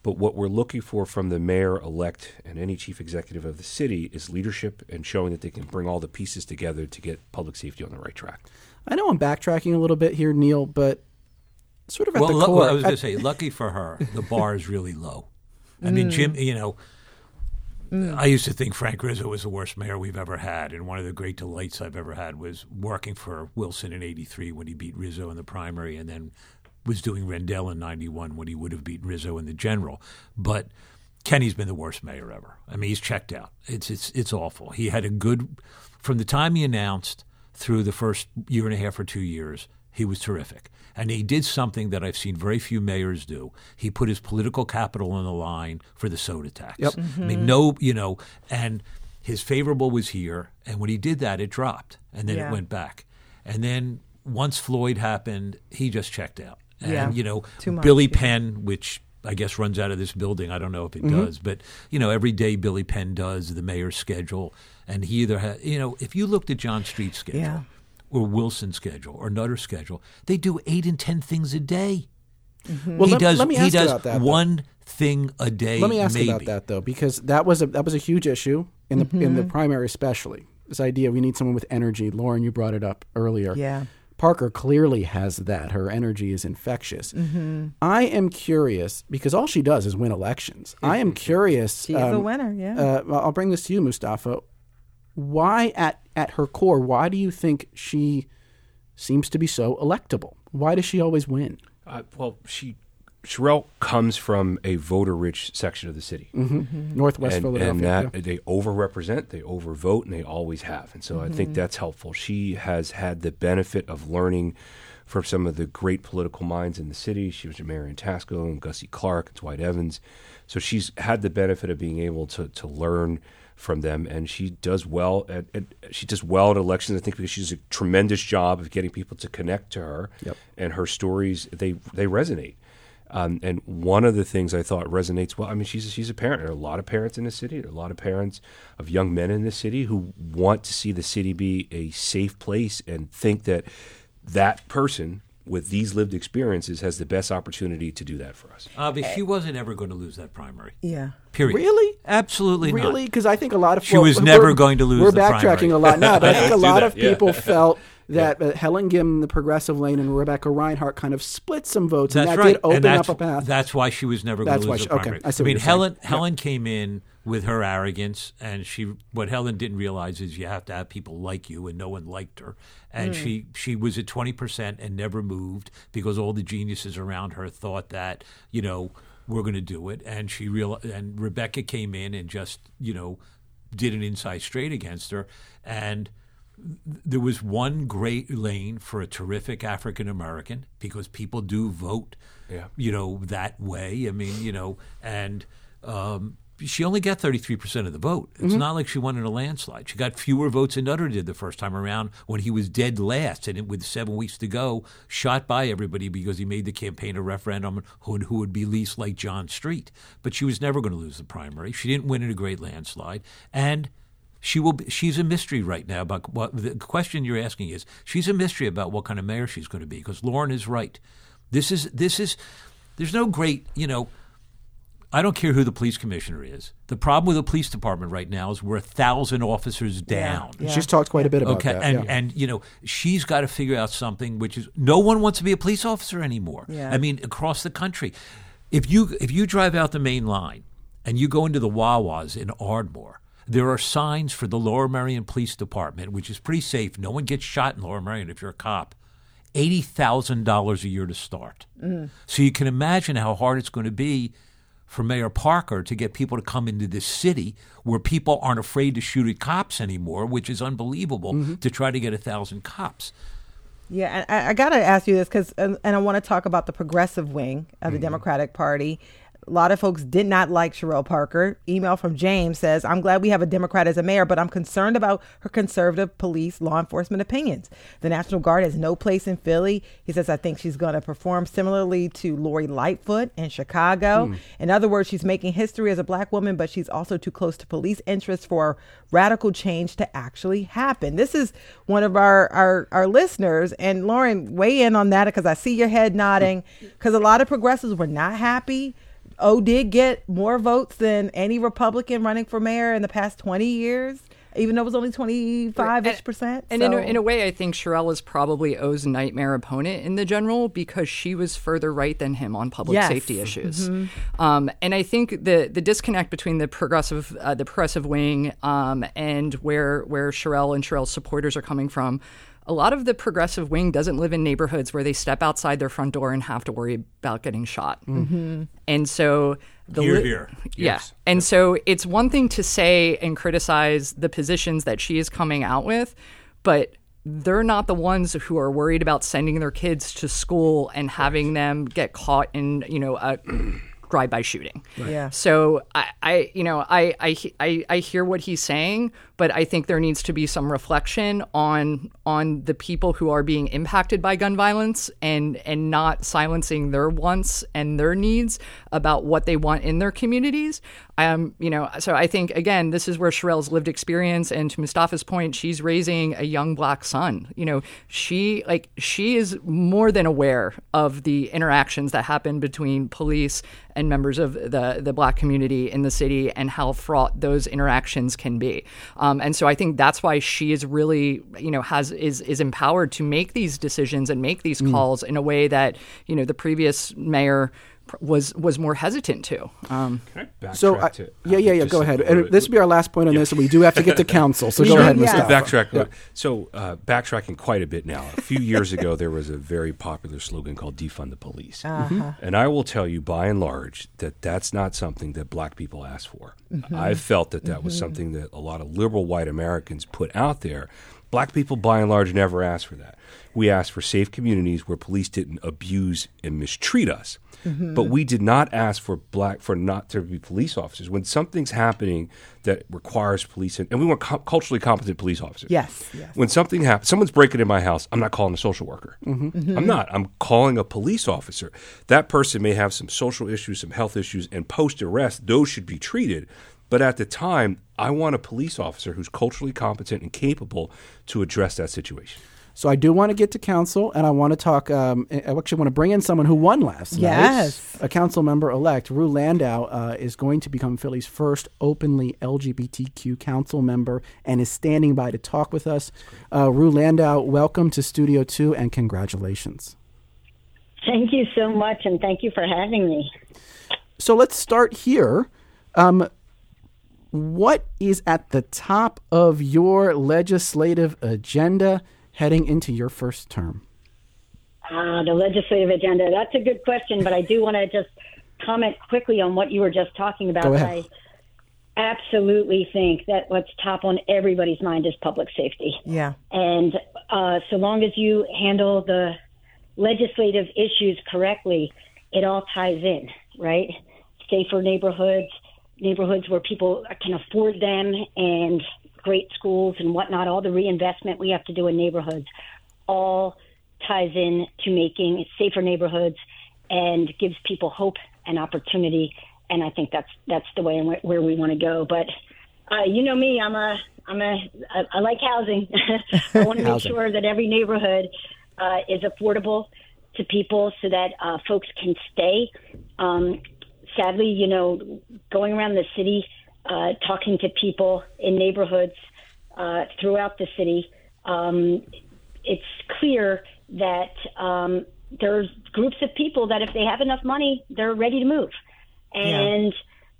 [0.01, 3.63] But what we're looking for from the mayor elect and any chief executive of the
[3.63, 7.19] city is leadership and showing that they can bring all the pieces together to get
[7.33, 8.47] public safety on the right track.
[8.87, 11.03] I know I'm backtracking a little bit here, Neil, but
[11.89, 12.69] sort of at well, the lu- core.
[12.69, 15.27] I was going to say, lucky for her, the bar is really low.
[15.83, 16.43] I mean, Jim, mm.
[16.43, 16.75] you know,
[17.91, 18.15] mm.
[18.15, 20.99] I used to think Frank Rizzo was the worst mayor we've ever had, and one
[20.99, 24.73] of the great delights I've ever had was working for Wilson in '83 when he
[24.73, 26.31] beat Rizzo in the primary, and then
[26.85, 30.01] was doing Rendell in '91 when he would have beaten Rizzo in the general.
[30.37, 30.67] But
[31.23, 32.57] Kenney's been the worst mayor ever.
[32.67, 33.51] I mean, he's checked out.
[33.65, 34.71] It's it's it's awful.
[34.71, 35.57] He had a good
[36.01, 39.67] from the time he announced through the first year and a half or two years.
[39.91, 43.51] He was terrific, and he did something that I've seen very few mayors do.
[43.75, 46.79] He put his political capital on the line for the soda tax.
[46.79, 46.93] Yep.
[46.97, 48.17] I mean, no, you know,
[48.49, 48.83] and
[49.21, 52.49] his favorable was here, and when he did that, it dropped, and then Yeah.
[52.49, 53.05] it went back,
[53.45, 56.59] and then once Floyd happened, he just checked out.
[56.81, 57.11] And Yeah.
[57.11, 58.17] you know, much, Billy yeah.
[58.17, 60.51] Penn, which I guess runs out of this building.
[60.51, 61.25] I don't know if it Mm-hmm.
[61.25, 64.53] does, but you know, every day Billy Penn does the mayor's schedule,
[64.85, 67.61] and he either has, you know, if you looked at John Street's schedule Yeah.
[68.13, 72.07] Or Wilson's schedule or Nutter's schedule, they do eight and ten things a day.
[72.87, 73.39] well, he let, does.
[73.39, 74.19] let me he ask you does about that.
[74.19, 74.25] though.
[74.25, 75.79] one thing a day.
[75.79, 76.27] Let me ask maybe.
[76.27, 79.05] you about that though, because that was a that was a huge issue in the
[79.05, 79.35] in Mm-hmm.
[79.35, 82.09] the primary, especially this idea we need someone with energy.
[82.11, 83.53] Lauren, you brought it up earlier.
[83.55, 83.85] Yeah.
[84.17, 85.71] Parker clearly has that.
[85.73, 87.11] Her energy is infectious.
[87.11, 87.69] Mm-hmm.
[87.81, 90.75] I am curious because all she does is win elections.
[90.81, 91.83] I am curious.
[91.85, 92.79] She's a um, winner, yeah.
[92.79, 94.39] Uh, I'll bring this to you, Mustafa.
[95.15, 98.27] Why, at at her core, why do you think she
[98.95, 100.35] seems to be so electable?
[100.51, 101.59] Why does she always win?
[101.85, 102.75] Uh, well, she
[103.23, 106.29] Cherelle comes from a voter-rich section of the city.
[106.33, 107.71] Northwest and, Philadelphia.
[107.71, 108.21] and that yeah.
[108.21, 110.93] they overrepresent, they overvote, and they always have.
[110.93, 111.33] And so I Mm-hmm.
[111.33, 112.11] think that's helpful.
[112.13, 114.55] She has had the benefit of learning
[115.05, 117.31] from some of the great political minds in the city.
[117.31, 120.01] She was Marian Tasco and Gussie Clark and Dwight Evans.
[120.45, 123.19] So she's had the benefit of being able to to learn
[123.63, 126.99] from them, and she does well at, at she does well at elections.
[126.99, 130.09] I think because she does a tremendous job of getting people to connect to her,
[130.25, 130.37] Yep.
[130.57, 132.55] and her stories they they resonate.
[133.09, 136.13] Um, and one of the things I thought resonates well, I mean, she's she's a
[136.15, 136.41] parent.
[136.41, 137.61] There are a lot of parents in the city.
[137.61, 138.41] There are a lot of parents
[138.79, 142.37] of young men in the city who want to see the city be a safe
[142.39, 143.65] place and think that
[144.25, 148.69] that person with these lived experiences has the best opportunity to do that for us.
[148.77, 150.73] Avi, she wasn't ever going to lose that primary.
[150.81, 151.11] yeah.
[151.33, 151.55] Period.
[151.55, 151.97] Really?
[152.05, 152.81] Absolutely not.
[152.83, 153.05] Really?
[153.05, 155.41] Because I think a lot of She was never going to lose We're the backtracking
[155.41, 155.69] primary.
[155.71, 157.09] a lot now, but I think a lot that, of yeah.
[157.09, 157.79] people felt
[158.09, 162.13] that uh, Helen Gym, the progressive lane, and Rebecca Rhynhart kind of split some votes,
[162.13, 162.53] That's and that right.
[162.53, 163.45] did open and up a path.
[163.45, 165.21] That's why she was never going That's to why lose she- the okay, primary.
[165.25, 165.65] I see what mean, you're saying.
[165.69, 166.03] Helen Yep.
[166.03, 170.65] Helen came in with her arrogance, and she what Helen didn't realize is you have
[170.65, 172.55] to have people like you, and no one liked her.
[172.91, 177.33] And she she was at twenty percent and never moved because all the geniuses around
[177.33, 178.91] her thought that you know
[179.27, 182.93] we're going to do it, and she real and Rebecca came in and just you
[182.93, 183.19] know
[183.75, 185.25] did an inside straight against her,
[185.63, 186.09] and
[186.85, 192.15] there was one great lane for a terrific African American because people do vote,
[192.47, 192.65] Yeah.
[192.75, 194.07] you know, that way.
[194.07, 195.45] I mean, you know, and
[195.83, 198.29] um, she only got 33% of the vote.
[198.35, 198.59] It's mm-hmm.
[198.59, 199.89] not like she won in a landslide.
[199.89, 202.99] She got fewer votes than Nutter did the first time around when he was dead
[202.99, 207.15] last and with seven weeks to go, shot by everybody because he made the campaign
[207.15, 209.91] a referendum on who, who would be least like John Street.
[210.21, 211.71] But she was never going to lose the primary.
[211.71, 213.23] She didn't win in a great landslide.
[213.51, 213.89] And
[214.43, 214.73] she will.
[214.73, 216.01] Be, she's a mystery right now.
[216.01, 219.47] About what the question you're asking is, she's a mystery about what kind of mayor
[219.47, 219.99] she's going to be.
[219.99, 220.99] Because Lauren is right.
[221.51, 222.35] This is this is.
[222.97, 223.65] There's no great.
[223.73, 224.09] You know.
[225.15, 226.73] I don't care who the police commissioner is.
[226.87, 230.51] The problem with the police department right now is we're a thousand officers down.
[230.59, 230.71] Yeah.
[230.71, 231.83] She's talked quite a bit about Okay, that.
[231.83, 232.11] and yeah.
[232.17, 235.43] and you know she's got to figure out something which is no one wants to
[235.43, 236.65] be a police officer anymore.
[236.67, 236.89] Yeah.
[236.91, 238.11] I mean across the country,
[238.71, 240.63] if you if you drive out the main line
[241.05, 245.25] and you go into the Wawas in Ardmore, there are signs for the Lower Merion
[245.25, 246.97] Police Department, which is pretty safe.
[246.97, 248.95] No one gets shot in Lower Merion if you're a cop.
[249.53, 251.67] Eighty thousand dollars a year to start.
[251.79, 252.09] Mm.
[252.25, 254.33] So you can imagine how hard it's going to be
[254.93, 258.95] for Mayor Parker to get people to come into this city where people aren't afraid
[258.95, 261.55] to shoot at cops anymore, which is unbelievable mm-hmm.
[261.55, 263.11] to try to get a thousand cops.
[263.89, 266.27] Yeah, and I, I got to ask you this because, and, and I want to
[266.27, 268.03] talk about the progressive wing of the mm-hmm.
[268.03, 268.99] Democratic Party.
[269.47, 271.57] A lot of folks did not like Cherelle Parker.
[271.67, 274.49] Email from James says, I'm glad we have a Democrat as a mayor, but I'm
[274.49, 277.69] concerned about her conservative police law enforcement opinions.
[278.01, 279.83] The National Guard has no place in Philly.
[280.03, 284.27] He says, I think she's going to perform similarly to Lori Lightfoot in Chicago.
[284.27, 284.35] Hmm.
[284.59, 287.57] In other words, she's making history as a black woman, but she's also too close
[287.57, 288.77] to police interests for
[289.11, 291.15] radical change to actually happen.
[291.15, 291.53] This is
[291.85, 293.73] one of our, our, our listeners.
[293.73, 297.41] And Lauren, weigh in on that because I see your head nodding because a lot
[297.41, 298.95] of progressives were not happy.
[299.39, 303.65] O did get more votes than any Republican running for mayor in the past 20
[303.65, 304.19] years,
[304.55, 306.65] even though it was only 25 ish percent.
[306.69, 310.15] And in, a, in a way, I think Cherelle is probably Oh's nightmare opponent in
[310.15, 313.07] the general because she was further right than him on public Yes.
[313.07, 313.89] safety issues.
[314.39, 319.03] Um, and I think the the disconnect between the progressive uh, the progressive wing um,
[319.15, 322.21] and where where Cherelle and Cherelle's supporters are coming from.
[322.65, 325.89] A lot of the progressive wing doesn't live in neighborhoods where they step outside their
[325.89, 328.05] front door and have to worry about getting shot.
[328.05, 328.63] Mm-hmm.
[328.87, 329.57] And so
[329.89, 330.49] the Here, li- here.
[330.75, 330.93] yeah.
[330.93, 331.13] Yes.
[331.25, 335.63] And so it's one thing to say and criticize the positions that she is coming
[335.63, 336.15] out with,
[336.63, 336.93] but
[337.25, 341.53] they're not the ones who are worried about sending their kids to school and having
[341.53, 343.37] them get caught in, you know, a
[344.09, 344.83] drive-by shooting.
[344.97, 345.29] Yeah.
[345.31, 349.65] So I, I you know, I, I, I, I hear what he's saying, but I
[349.65, 354.21] think there needs to be some reflection on on the people who are being impacted
[354.21, 358.59] by gun violence and and not silencing their wants and their needs
[358.91, 360.81] about what they want in their communities.
[361.17, 364.81] Um, you know, so I think again, this is where Cherelle's lived experience, and to
[364.81, 367.51] Mustafa's point, she's raising a young black son.
[367.55, 373.09] You know, she like she is more than aware of the interactions that happen between
[373.09, 373.61] police
[373.95, 378.35] and members of the the black community in the city and how fraught those interactions
[378.35, 378.85] can be.
[379.17, 382.41] Um, Um, and so I think that's why she is really, you know, has is
[382.41, 384.91] is empowered to make these decisions and make these mm.
[384.91, 387.71] calls in a way that you know the previous mayor
[388.19, 389.69] was was more hesitant to.
[389.89, 391.85] Um, Can I backtrack So, I, to- yeah, yeah, yeah.
[391.85, 392.19] Go ahead.
[392.19, 394.03] little And this will be our last point on this, and we do have to
[394.03, 394.71] get to council.
[394.71, 395.21] So go Sure, ahead, yeah.
[395.21, 395.51] Mustafa.
[395.51, 395.93] backtrack.
[395.93, 396.05] Yeah.
[396.33, 398.25] So, uh, backtracking quite a bit now.
[398.37, 402.13] A few years ago, there was a very popular slogan called "Defund the Police," uh-huh.
[402.13, 402.45] mm-hmm.
[402.45, 406.05] and I will tell you, by and large, that that's not something that Black people
[406.05, 406.55] asked for.
[406.71, 406.95] Mm-hmm.
[406.95, 407.99] I felt that that was mm-hmm.
[407.99, 410.89] something that a lot of liberal white Americans put out there.
[411.31, 413.17] Black people, by and large, never asked for that.
[413.55, 417.39] We asked for safe communities where police didn't abuse and mistreat us.
[417.63, 421.09] But we did not ask for black for not to be police officers.
[421.09, 422.29] When something's happening
[422.63, 425.69] that requires police, and we want cu- culturally competent police officers.
[425.69, 426.35] Yes, yes.
[426.35, 428.07] When something happens, someone's breaking in my house.
[428.11, 429.17] I'm not calling a social worker.
[429.25, 429.49] Mm-hmm.
[429.49, 429.77] Mm-hmm.
[429.77, 430.07] I'm not.
[430.11, 431.71] I'm calling a police officer.
[432.07, 435.85] That person may have some social issues, some health issues, and post arrest, those should
[435.85, 436.47] be treated.
[436.89, 440.91] But at the time, I want a police officer who's culturally competent and capable
[441.27, 442.41] to address that situation.
[442.75, 444.89] So I do want to get to council, and I want to talk.
[444.89, 447.21] Um, I actually want to bring in someone who won last night.
[447.21, 447.97] Yes.
[448.01, 453.39] a council member elect, Rue Landau, uh, is going to become Philly's first openly LGBTQ
[453.39, 456.11] council member, and is standing by to talk with us.
[456.51, 459.95] Uh, Rue Landau, welcome to Studio Two, and congratulations.
[461.05, 463.31] Thank you so much, and thank you for having me.
[464.17, 465.47] So let's start here.
[465.93, 466.27] Um,
[467.29, 472.01] what is at the top of your legislative agenda
[472.33, 473.85] heading into your first term?
[474.89, 476.29] Uh, the legislative agenda.
[476.29, 478.09] That's a good question, but I do want to just
[478.65, 480.63] comment quickly on what you were just talking about.
[480.63, 481.05] Go ahead.
[481.95, 485.95] I absolutely think that what's top on everybody's mind is public safety.
[486.05, 486.33] Yeah.
[486.51, 486.93] And
[487.29, 489.33] uh, so long as you handle the
[489.95, 491.93] legislative issues correctly,
[492.31, 493.89] it all ties in, right?
[494.49, 495.49] Safer neighborhoods,
[495.99, 498.81] neighborhoods where people can afford them, and
[499.23, 502.45] great schools and whatnot, all the reinvestment we have to do in neighborhoods,
[503.07, 503.55] all
[504.07, 506.35] ties in to making safer neighborhoods
[506.89, 509.33] and gives people hope and opportunity.
[509.69, 512.05] And I think that's that's the way and where, where we want to go.
[512.07, 512.27] But
[512.91, 515.87] uh, you know me, I'm a I'm a I, I like housing.
[516.53, 518.29] I want to make sure that every neighborhood
[518.77, 519.87] uh, is affordable
[520.35, 522.69] to people so that uh, folks can stay.
[523.19, 523.61] Um,
[524.15, 525.21] sadly, you know,
[525.51, 526.45] going around the city,
[526.85, 529.13] uh, talking to people in neighborhoods
[529.77, 531.09] uh, throughout the city,
[531.45, 532.03] um,
[532.63, 532.83] it's
[533.19, 535.05] clear that um,
[535.39, 538.69] there's groups of people that if they have enough money, they're ready to move.
[539.33, 539.93] And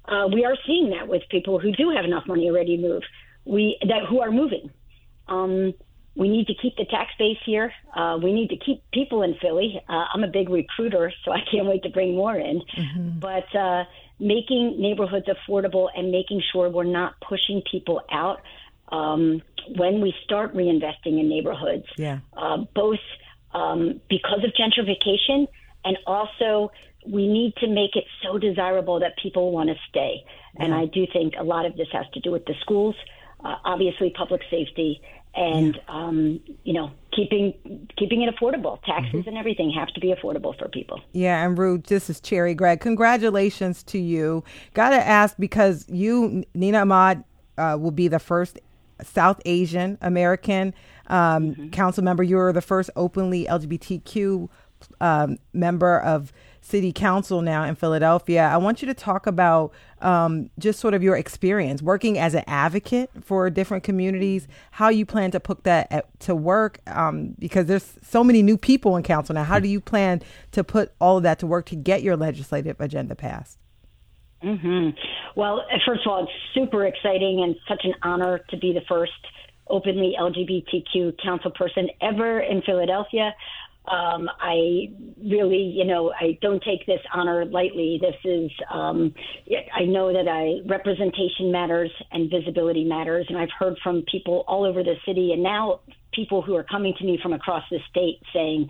[0.06, 3.04] uh, we are seeing that with people who do have enough money already to move.
[3.46, 4.70] We that who are moving.
[5.28, 5.74] Um,
[6.16, 7.74] we need to keep the tax base here.
[7.96, 9.82] Uh, we need to keep people in Philly.
[9.90, 12.62] Uh, I'm a big recruiter, so I can't wait to bring more in.
[13.20, 13.86] But uh,
[14.20, 18.42] making neighborhoods affordable and making sure we're not pushing people out
[18.90, 19.42] um,
[19.78, 22.20] when we start reinvesting in neighborhoods, Yeah.
[22.36, 23.00] uh, both
[23.54, 25.48] um, because of gentrification
[25.86, 26.72] and also
[27.06, 30.24] we need to make it so desirable that people want to stay.
[30.56, 32.96] And I do think a lot of this has to do with the schools,
[33.44, 35.02] uh, obviously public safety,
[35.36, 38.82] and um, you know keeping keeping it affordable.
[38.84, 41.02] Taxes and everything have to be affordable for people.
[41.12, 42.80] Yeah, and Rude, this is Cherry Gregg.
[42.80, 44.44] Congratulations to you.
[44.74, 47.24] Got to ask because you, Nina Ahmad,
[47.58, 48.60] uh, will be the first
[49.02, 50.74] South Asian American
[51.08, 52.24] um, council member.
[52.24, 54.50] You're the first openly LGBTQ
[55.02, 56.34] um, member of
[56.64, 58.44] city council now in Philadelphia.
[58.44, 62.44] I want you to talk about um, just sort of your experience working as an
[62.48, 67.66] advocate for different communities, how you plan to put that at, to work, um, because
[67.68, 69.44] there's so many new people in council now.
[69.44, 72.80] How do you plan to put all of that to work to get your legislative
[72.80, 73.60] agenda passed?
[74.42, 74.90] hmm
[75.36, 78.82] Well, uh, first of all, it's super exciting and such an honor to be the
[78.88, 79.12] first
[79.68, 83.34] openly LGBTQ council person ever in Philadelphia.
[83.86, 88.00] Um, I really, you know, I don't take this honor lightly.
[88.02, 89.14] This is, um,
[89.76, 94.64] I know that I representation matters and visibility matters, and I've heard from people all
[94.64, 95.82] over the city, and now
[96.14, 98.70] people who are coming to me from across the state saying,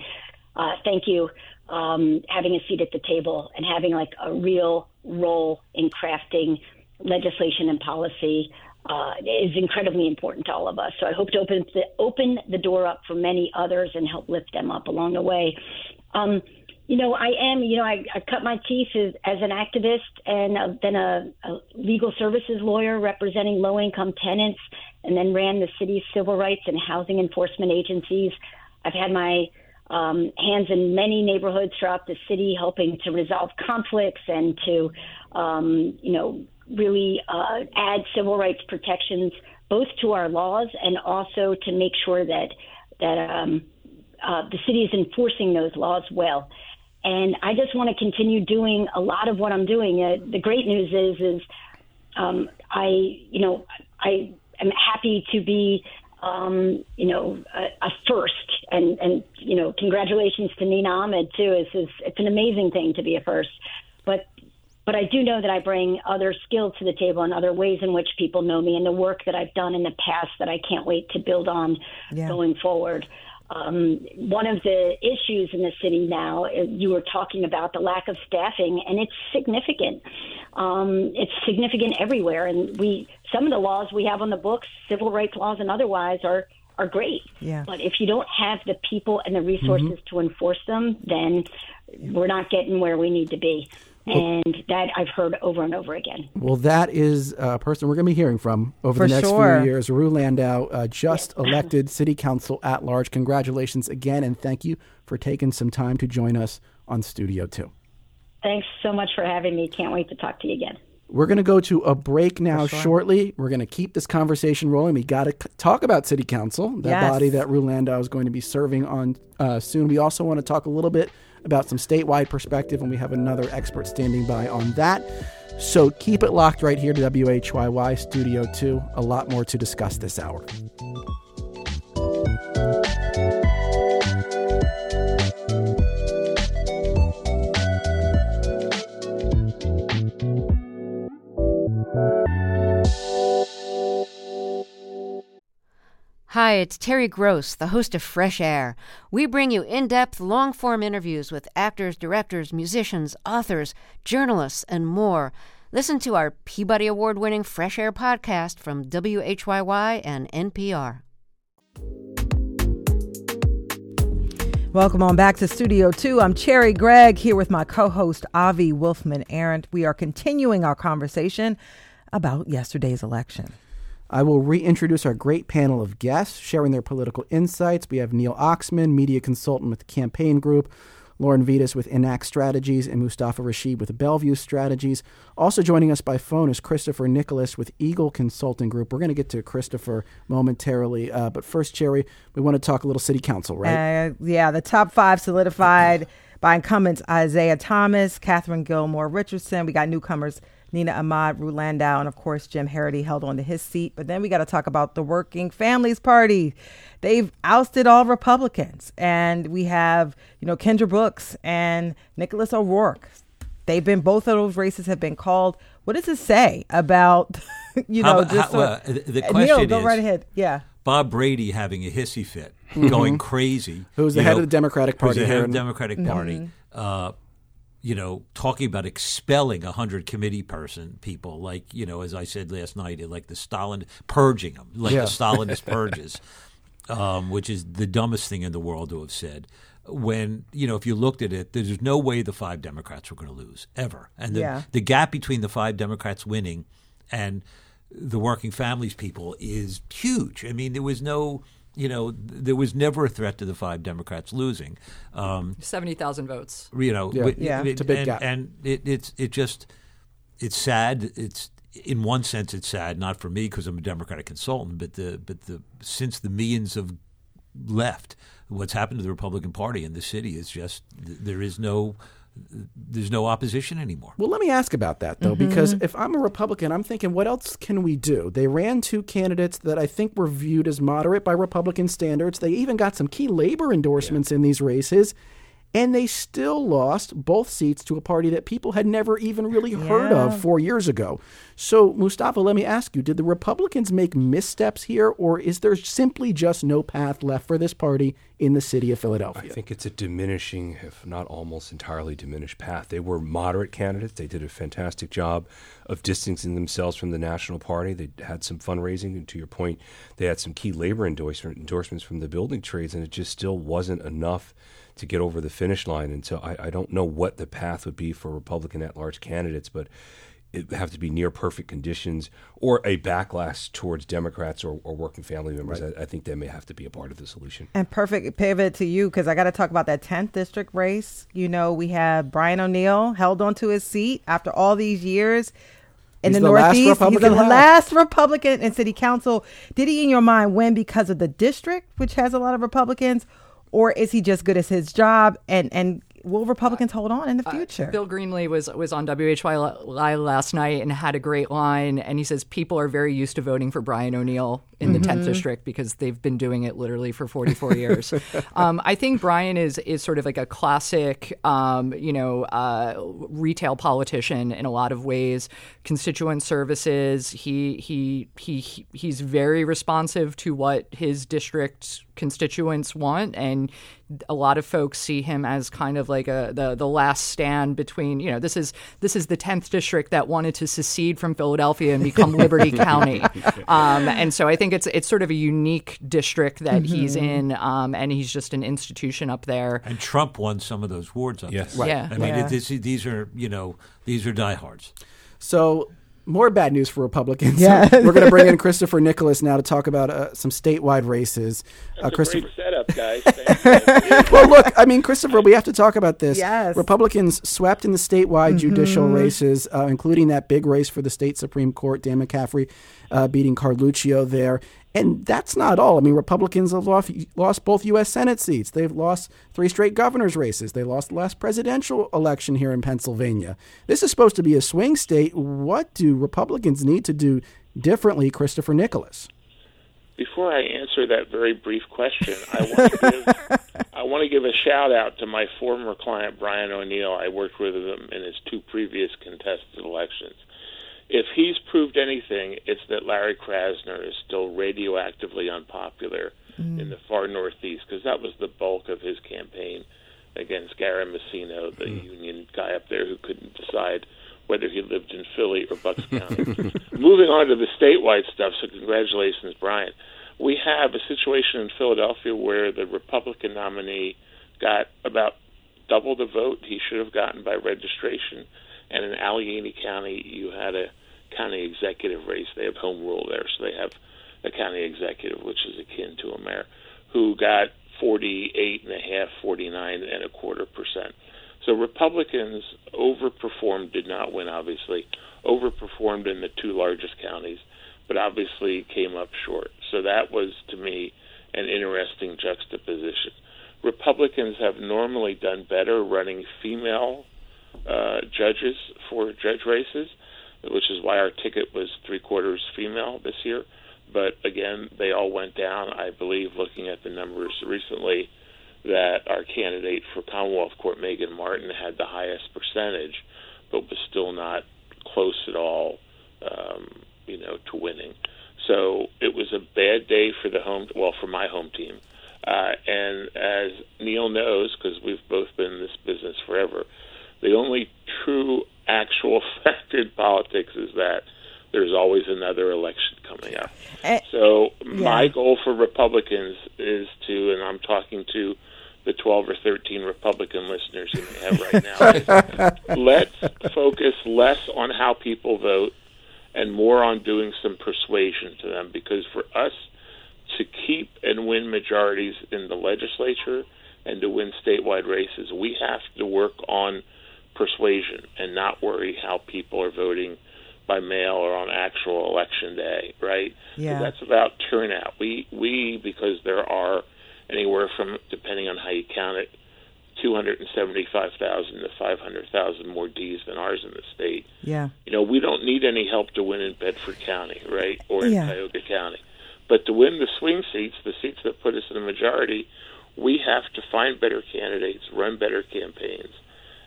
[0.55, 1.29] uh, "Thank you."
[1.69, 6.59] Um, having a seat at the table and having like a real role in crafting
[6.99, 8.51] legislation and policy
[8.85, 10.91] uh, is incredibly important to all of us.
[10.99, 14.27] So I hope to open the, open the door up for many others and help
[14.29, 15.57] lift them up along the way.
[16.13, 16.41] Um,
[16.87, 19.99] you know, I am, you know, I, I cut my teeth as, as an activist
[20.25, 24.59] and uh, then a, a legal services lawyer representing low income tenants
[25.03, 28.31] and then ran the city's civil rights and housing enforcement agencies.
[28.83, 29.45] I've had my
[29.89, 34.91] um, hands in many neighborhoods throughout the city, helping to resolve conflicts and to,
[35.37, 39.31] um, you know, really uh, add civil rights protections
[39.69, 42.49] both to our laws and also to make sure that
[42.99, 43.63] that um,
[44.25, 46.49] uh, the city is enforcing those laws well.
[47.03, 50.01] And I just want to continue doing a lot of what I'm doing.
[50.01, 51.41] Uh, the great news is, is
[52.15, 53.65] um, I, you know,
[53.99, 55.83] I am happy to be
[56.23, 58.33] um, you know, a, a, first.
[58.71, 61.51] And, and, you know, congratulations to Nina Ahmad, too.
[61.51, 63.49] It's, it's, it's an amazing thing to be a first.
[64.05, 64.25] But,
[64.85, 67.79] but I do know that I bring other skills to the table and other ways
[67.81, 70.49] in which people know me and the work that I've done in the past that
[70.49, 71.77] I can't wait to build on
[72.11, 72.27] Yeah.
[72.27, 73.07] going forward.
[73.49, 77.79] Um, one of the issues in the city now, uh, you were talking about the
[77.79, 80.01] lack of staffing, and it's significant.
[80.53, 84.67] Um, it's significant everywhere, and we some of the laws we have on the books,
[84.89, 86.47] civil rights laws and otherwise, are
[86.79, 87.21] are great.
[87.39, 87.63] Yeah.
[87.67, 91.43] But if you don't have the people and the resources to enforce them, then
[91.99, 93.69] we're not getting where we need to be.
[94.05, 96.27] And that I've heard over and over again.
[96.35, 99.29] Well, that is a person we're going to be hearing from over For the next
[99.29, 99.59] sure.
[99.61, 99.89] few years.
[99.89, 103.11] Rue Landau, uh, just elected city council at large.
[103.11, 104.75] Congratulations again, and thank you
[105.05, 107.71] for taking some time to join us on Studio 2.
[108.41, 109.69] Thanks so much for having me.
[109.69, 110.77] Can't wait to talk to you again.
[111.07, 113.33] We're going to go to a break now shortly.
[113.37, 114.95] We're going to keep this conversation rolling.
[114.95, 117.09] We got to c- talk about City Council, that Yes.
[117.11, 119.87] body that Rue Landau is going to be serving on uh, soon.
[119.87, 121.09] We also want to talk a little bit
[121.45, 125.03] about some statewide perspective, and we have another expert standing by on that.
[125.59, 128.81] So keep it locked right here to WHYY Studio 2.
[128.95, 130.45] A lot more to discuss this hour.
[146.33, 148.75] Hi, it's Terry Gross, the host of Fresh Air.
[149.11, 154.87] We bring you in depth, long form interviews with actors, directors, musicians, authors, journalists, and
[154.87, 155.31] more.
[155.71, 161.03] Listen to our Peabody Award winning Fresh Air podcast from WHYY and NPR.
[164.73, 166.19] Welcome on back to Studio 2.
[166.19, 169.65] I'm Cherry Gregg here with my co host, Avi Wolfman Arent.
[169.71, 171.57] We are continuing our conversation
[172.11, 173.53] about yesterday's election.
[174.13, 177.87] I will reintroduce our great panel of guests sharing their political insights.
[177.89, 180.71] We have Neil Oxman, media consultant with the Campaign Group,
[181.17, 185.01] Lauren Vidas with Enact Strategies, and Mustafa Rashed with Bellevue Strategies.
[185.35, 188.93] Also joining us by phone is Christopher Nicholas with Eagle Consulting Group.
[188.93, 192.05] We're going to get to Christopher momentarily, uh, but first, Cherry,
[192.35, 194.09] we want to talk a little City Council, right?
[194.09, 196.05] Uh, yeah, the top five solidified
[196.39, 199.65] by incumbents Isaiah Thomas, Katherine Gilmore Richardson.
[199.65, 200.39] We got newcomers
[200.73, 203.93] Nina Ahmad, Rue Landau, and of course Jim Harity held on to his seat.
[203.95, 206.53] But then we got to talk about the Working Families Party.
[207.01, 213.07] They've ousted all Republicans, and we have you know Kendra Brooks and Nicholas O'Rourke.
[213.65, 215.55] They've been both of those races have been called.
[215.85, 217.39] What does it say about
[217.87, 220.25] you know about- just how- sort- well, the- the question Neil, go is- right ahead.
[220.33, 220.61] Yeah.
[220.83, 222.89] Bob Brady having a hissy fit, Mhm.
[222.89, 223.85] going crazy.
[223.95, 226.05] Who's the you head of the Democratic who's Party the head here of the Democratic.
[226.05, 226.49] Party.
[226.73, 227.13] Uh,
[227.85, 232.23] you know, talking about expelling a hundred committee person people, like you know, as I
[232.23, 235.01] said last night, like the Stalin purging them, like Yeah.
[235.01, 236.19] the Stalinist purges,
[236.89, 239.47] um, which is the dumbest thing in the world to have said.
[239.85, 243.17] When you know, if you looked at it, there's no way the five Democrats were
[243.17, 244.61] going to lose ever, and the Yeah.
[244.71, 246.63] the gap between the five Democrats winning
[247.11, 247.43] and
[247.91, 250.45] the working families people is huge.
[250.45, 251.43] I mean, there was no.
[251.75, 254.77] You know, there was never a threat to the five Democrats losing.
[255.13, 256.69] Um, Seventy thousand votes.
[256.77, 257.21] you know, Yeah.
[257.21, 257.61] wi- Yeah.
[257.61, 258.21] it- It's a big and, gap.
[258.21, 259.65] and it, it's it just
[260.39, 261.11] it's sad.
[261.15, 261.49] It's
[261.85, 265.19] in one sense it's sad, not for me because I'm a Democratic consultant, but the
[265.25, 266.93] but the since the millions of
[267.67, 268.15] left,
[268.49, 271.95] what's happened to the Republican Party in the city is just there is no
[272.75, 274.13] there's no opposition anymore.
[274.17, 275.47] Well, let me ask about that though, mm-hmm.
[275.49, 278.29] because if I'm a Republican, I'm thinking, what else can we do?
[278.29, 282.39] They ran two candidates that I think were viewed as moderate by Republican standards.
[282.39, 285.13] They even got some key labor endorsements in these races,
[285.73, 289.71] and they still lost both seats to a party that people had never even really
[289.71, 290.25] heard Yeah.
[290.25, 291.19] of four years ago.
[291.55, 295.75] So, Mustafa, let me ask you: Did the Republicans make missteps here, or is there
[295.75, 299.49] simply just no path left for this party in the city of Philadelphia?
[299.49, 302.89] I think it's a diminishing, if not almost entirely diminished path.
[302.89, 304.13] They were moderate candidates.
[304.13, 305.47] They did a fantastic job
[305.85, 307.93] of distancing themselves from the National Party.
[307.93, 309.79] They had some fundraising, and to your point,
[310.17, 313.57] they had some key labor endorsement, endorsements from the building trades, and it just still
[313.57, 314.53] wasn't enough
[314.95, 316.11] to get over the finish line.
[316.11, 319.69] And so I, I don't know what the path would be for Republican at-large candidates,
[319.69, 319.87] but
[320.53, 324.95] it would have to be near perfect conditions or a backlash towards Democrats or, or
[324.95, 325.81] working family members.
[325.81, 327.67] I, I think that may have to be a part of the solution.
[327.73, 331.27] And perfect pivot to you because I got to talk about that 10th district race.
[331.33, 335.51] You know, we have Brian O'Neill held onto his seat after all these years
[336.21, 337.01] in He's the, the last Northeast.
[337.09, 337.49] He's the left.
[337.49, 339.43] last Republican in city council.
[339.73, 342.61] Did he, in your mind, win because of the district, which has a lot of
[342.61, 343.25] Republicans,
[343.73, 345.37] or is he just good at his job?
[345.49, 347.87] And and will uh, Republicans hold on in the uh, future?
[347.87, 352.23] Bill Greenlee was was on WHYY last night and had a great line, and he
[352.23, 355.95] says people are very used to voting for Brian O'Neill in the 10th district because
[355.95, 358.13] they've been doing it literally for 44 years.
[358.55, 362.95] um, I think Brian is is sort of like a classic, um, you know, uh,
[363.29, 365.49] retail politician in a lot of ways.
[365.83, 367.31] Constituent services.
[367.31, 373.71] He he he he's very responsive to what his district constituents want, and
[374.29, 377.75] a lot of folks see him as kind of like a the the last stand
[377.75, 381.33] between you know this is this is the 10th district that wanted to secede from
[381.33, 383.21] Philadelphia and become Liberty County
[383.67, 387.53] um, and so I think it's it's sort of a unique district that he's in
[387.53, 391.43] um, and he's just an institution up there And Trump won some of those wards
[391.43, 391.73] up Yes.
[391.75, 391.81] there.
[391.81, 391.89] Right.
[391.89, 392.09] Yeah.
[392.11, 392.45] I mean, Yeah.
[392.45, 394.93] it, this, these are you know these are diehards.
[395.39, 395.91] So,
[396.25, 397.59] more bad news for Republicans.
[397.59, 397.89] Yeah.
[397.91, 401.65] We're going to bring in Christopher Nicholas now to talk about uh, some statewide races.
[401.97, 402.41] Uh, That's a Christopher.
[402.41, 403.23] great setup, guys.
[404.31, 406.37] Well, look, I mean, Christopher, we have to talk about this.
[406.37, 406.69] Yes.
[406.71, 406.79] Mm-hmm.
[406.79, 411.37] Republicans swept in the statewide judicial races, uh, including that big race for the state
[411.37, 412.69] Supreme Court, Dan McCaffery
[413.13, 414.59] uh, beating Carluccio there.
[414.95, 415.97] And that's not all.
[415.97, 418.09] I mean, Republicans have lost, lost both U.S.
[418.09, 418.71] Senate seats.
[418.71, 420.73] They've lost three straight governor's races.
[420.73, 423.55] They lost the last presidential election here in Pennsylvania.
[423.87, 425.33] This is supposed to be a swing state.
[425.35, 427.41] What do Republicans need to do
[427.75, 429.27] differently, Christopher Nicholas?
[430.15, 434.45] Before I answer that very brief question, I want to give I want to give
[434.45, 437.13] a shout out to my former client Brian O'Neill.
[437.13, 440.35] I worked with him in his two previous contested elections.
[441.09, 446.79] If he's proved anything, it's that Larry Krasner is still radioactively unpopular mm.
[446.79, 449.83] in the far northeast because that was the bulk of his campaign
[450.35, 452.03] against Gary Masino, the mm.
[452.03, 454.05] union guy up there who couldn't decide
[454.47, 456.43] whether he lived in Philly or Bucks County.
[456.91, 459.93] Moving on to the statewide stuff, so congratulations, Brian.
[460.39, 464.15] We have a situation in Philadelphia where the Republican nominee
[464.59, 465.33] got about
[465.87, 468.45] double the vote he should have gotten by registration.
[468.93, 470.85] And in Allegheny County, you had a
[471.35, 472.45] county executive race.
[472.55, 473.91] They have home rule there, so they have
[474.43, 476.65] a county executive, which is akin to a mayor,
[477.11, 477.69] who got
[477.99, 481.15] 48 and a half, 49 and a quarter percent.
[481.65, 482.63] So Republicans
[482.93, 485.07] overperformed, did not win, obviously,
[485.43, 487.59] overperformed in the two largest counties,
[488.07, 489.71] but obviously came up short.
[489.91, 491.13] So that was, to me,
[491.53, 493.31] an interesting juxtaposition.
[493.83, 497.25] Republicans have normally done better running female
[497.87, 498.75] uh, judges
[499.09, 500.09] for judge races,
[500.63, 503.63] which is why our ticket was three quarters female this year.
[504.11, 505.91] But again, they all went down.
[505.91, 508.29] I believe, looking at the numbers recently,
[508.83, 513.15] that our candidate for Commonwealth Court, Megan Martin, had the highest percentage,
[513.71, 514.63] but was still not
[515.05, 515.99] close at all,
[516.41, 518.13] um, you know, to winning.
[518.67, 521.99] So it was a bad day for the home, well, for my home team.
[522.45, 526.83] Uh, and as Neil knows, because we've both been in this business forever,
[527.43, 527.89] The only
[528.23, 531.23] true, actual fact in politics is that
[531.71, 533.71] there's always another election coming up.
[534.03, 538.55] Eh, so my goal for Republicans is to, and I'm talking to
[539.05, 543.35] the 12 or 13 Republican listeners you may have right now, let's
[543.73, 545.93] focus less on how people vote
[546.53, 548.91] and more on doing some persuasion to them.
[548.93, 549.73] Because for us
[550.57, 553.63] to keep and win majorities in the legislature
[554.05, 557.03] and to win statewide races, we have to work on
[557.55, 560.37] persuasion and not worry how people are voting
[560.87, 563.53] by mail or on actual election day, right?
[563.77, 563.99] Yeah.
[563.99, 565.13] That's about turnout.
[565.19, 567.03] We we because there are
[567.49, 569.49] anywhere from depending on how you count it,
[570.21, 573.91] two hundred and seventy five thousand to five hundred thousand more D's than ours in
[573.91, 574.45] the state.
[574.61, 574.89] Yeah.
[575.05, 578.01] You know, we don't need any help to win in Bedford County, right?
[578.09, 578.45] Or in Yeah.
[578.47, 579.21] Cuyahoga County.
[579.69, 582.67] But to win the swing seats, the seats that put us in the majority,
[583.15, 586.33] we have to find better candidates, run better campaigns,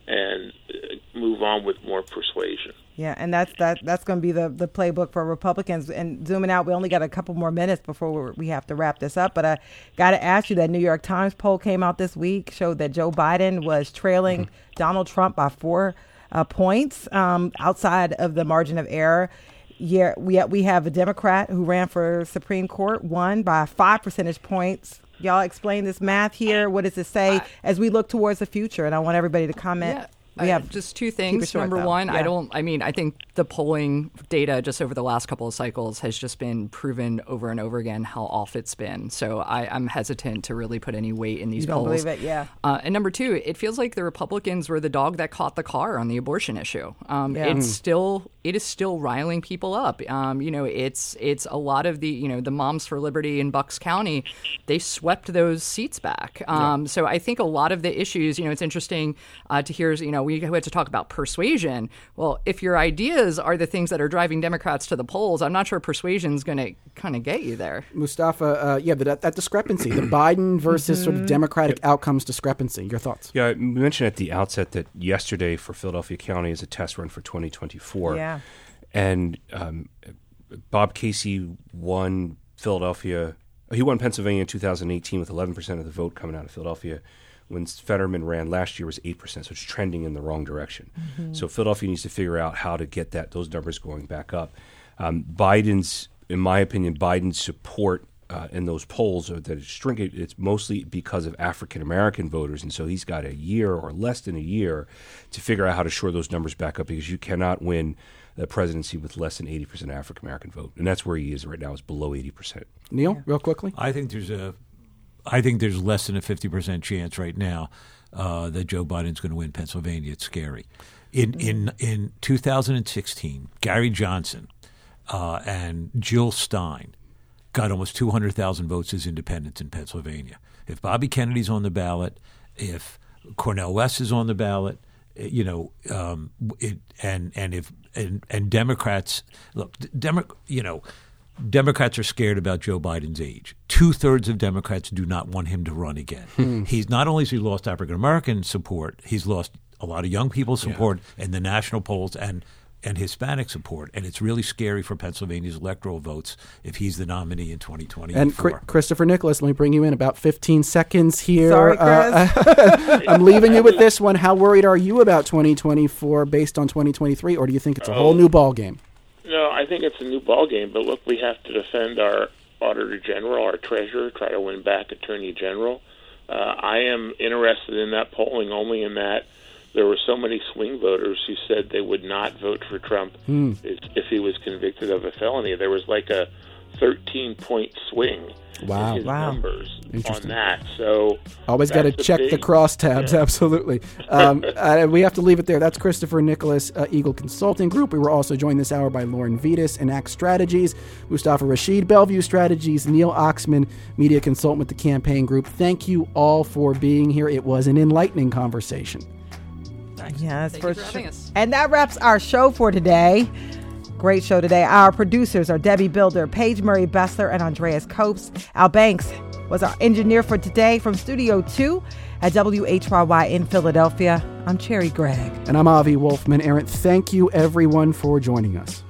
[0.06, 2.72] and uh, move on with more persuasion.
[2.94, 3.78] Yeah, and that's that.
[3.82, 5.90] That's going to be the the playbook for Republicans.
[5.90, 8.74] And zooming out, we only got a couple more minutes before we're, we have to
[8.74, 9.34] wrap this up.
[9.34, 9.58] But I
[9.96, 12.92] got to ask you that New York Times poll came out this week showed that
[12.92, 15.94] Joe Biden was trailing Donald Trump by four
[16.32, 19.28] uh, points um, outside of the margin of error.
[19.78, 24.40] Yeah, we we have a Democrat who ran for Supreme Court, won by five percentage
[24.40, 25.02] points.
[25.20, 26.68] Y'all explain this math here.
[26.68, 28.84] What does it say as we look towards the future?
[28.86, 29.98] And I want everybody to comment.
[29.98, 30.06] Yeah.
[30.38, 31.48] We I- have just two things.
[31.50, 31.86] short, Number though.
[31.88, 32.54] one, I don't.
[32.54, 36.18] I mean, I think the polling data just over the last couple of cycles has
[36.18, 39.08] just been proven over and over again how off it's been.
[39.08, 42.02] So I, I'm hesitant to really put any weight in these You don't polls.
[42.04, 42.22] believe it?
[42.22, 42.48] Yeah.
[42.62, 45.62] Uh, and number two, it feels like the Republicans were the dog that caught the
[45.62, 46.92] car on the abortion issue.
[47.08, 47.46] Um, Yeah.
[47.46, 47.70] It's Mm.
[47.70, 50.00] still it is still riling people up.
[50.08, 53.40] Um, you know, it's it's a lot of the you know the Moms for Liberty
[53.40, 54.22] in Bucks County,
[54.66, 56.42] they swept those seats back.
[56.46, 59.16] Um, So I think a lot of the issues, you know, it's interesting
[59.50, 59.92] uh, to hear.
[59.92, 61.90] You know, we had to talk about persuasion.
[62.14, 65.52] Well, if your ideas are the things that are driving Democrats to the polls, I'm
[65.52, 67.84] not sure persuasion is going to kind of get you there.
[67.94, 72.86] Mustafa, uh, yeah, but that, that discrepancy, the Biden versus sort of Democratic outcomes discrepancy.
[72.86, 73.32] Your thoughts?
[73.34, 77.08] Yeah, we mentioned at the outset that yesterday for Philadelphia County is a test run
[77.08, 78.16] for 2024.
[78.16, 78.35] Yeah.
[78.92, 79.88] And um,
[80.70, 83.36] Bob Casey won Philadelphia.
[83.72, 87.00] He won Pennsylvania in 2018 with 11% of the vote coming out of Philadelphia.
[87.48, 90.90] When Fetterman ran last year was 8%, so it's trending in the wrong direction.
[91.32, 94.52] So Philadelphia needs to figure out how to get that those numbers going back up.
[94.98, 100.10] Um, Biden's, in my opinion, Biden's support uh, in those polls are that it's shrinking.
[100.14, 104.20] It's mostly because of African American voters, and so he's got a year or less
[104.20, 104.88] than a year
[105.30, 107.96] to figure out how to shore those numbers back up because you cannot win
[108.36, 111.46] the presidency with less than eighty percent African American vote, and that's where he is
[111.46, 111.72] right now.
[111.72, 112.66] Is below eighty percent.
[112.90, 113.72] Neil, real quickly.
[113.76, 114.54] I think there's a,
[115.24, 117.70] I think there's less than a fifty percent chance right now
[118.12, 120.12] uh, that Joe Biden's going to win Pennsylvania.
[120.12, 120.66] It's scary.
[121.12, 124.48] In in in 2016, Gary Johnson
[125.08, 126.94] uh, and Jill Stein
[127.52, 130.38] got almost 200,000 votes as independents in Pennsylvania.
[130.66, 132.20] If Bobby Kennedy's on the ballot,
[132.54, 132.98] if
[133.36, 134.78] Cornel West is on the ballot,
[135.16, 139.22] eh, you know, um, it, and and if and, and Democrats
[139.54, 140.82] look, Demo, you know,
[141.50, 143.56] Democrats are scared about Joe Biden's age.
[143.68, 146.26] Two thirds of Democrats do not want him to run again.
[146.36, 146.64] Hmm.
[146.64, 150.30] He's not only has he lost African American support, he's lost a lot of young
[150.30, 152.44] people's support in the national polls and
[152.86, 157.50] and Hispanic support, and it's really scary for Pennsylvania's electoral votes if he's the nominee
[157.50, 158.22] in 2024.
[158.22, 161.50] And Chri- Christopher Nicholas, let me bring you in about 15 seconds here.
[161.50, 162.28] Sorry, Uh,
[163.08, 164.14] I'm leaving you with this one.
[164.14, 167.94] How worried are you about 2024 based on 2023, or do you think it's a
[167.94, 168.78] whole new ball game?
[169.24, 170.70] No, I think it's a new ball game.
[170.72, 172.28] But look, we have to defend our
[172.60, 175.82] auditor general, our treasurer, try to win back attorney general.
[176.28, 179.26] Uh, I am interested in that polling only in that
[179.76, 183.78] there were so many swing voters who said they would not vote for Trump if,
[183.94, 185.54] if he was convicted of a felony.
[185.54, 186.26] There was like a
[186.80, 188.32] 13 point swing
[188.66, 188.92] Wow.
[188.92, 189.32] in his Wow.
[189.32, 190.64] numbers on that.
[190.78, 193.12] So Always got to that's a check the big- crosstabs.
[193.12, 193.20] yeah.
[193.20, 193.82] Absolutely.
[194.08, 195.58] Um, uh, we have to leave it there.
[195.60, 197.92] That's Christopher Nicholas, uh, Eagle Consulting Group.
[197.92, 200.74] We were also joined this hour by Lauren Vidas and Act Strategies,
[201.10, 203.68] Mustafa Rashed, Bellevue Strategies, Neil Oxman,
[203.98, 205.46] media consultant with the campaign group.
[205.46, 207.28] Thank you all for being here.
[207.28, 209.02] It was an enlightening conversation.
[210.16, 211.08] Yes, Thank for you for having sure.
[211.08, 211.32] us.
[211.34, 213.28] And that wraps our show for today.
[213.98, 214.62] Great show today.
[214.62, 218.30] Our producers are Debbie Builder, Paige Murray Bessler, and Andreas Copes.
[218.54, 219.10] Al Banks
[219.48, 221.82] was our engineer for today from Studio 2
[222.20, 224.22] at WHYY in Philadelphia.
[224.46, 225.32] I'm Cherry Gregg.
[225.48, 226.40] And I'm Avi Wolfman.
[226.42, 228.82] Arent, thank you everyone for joining us.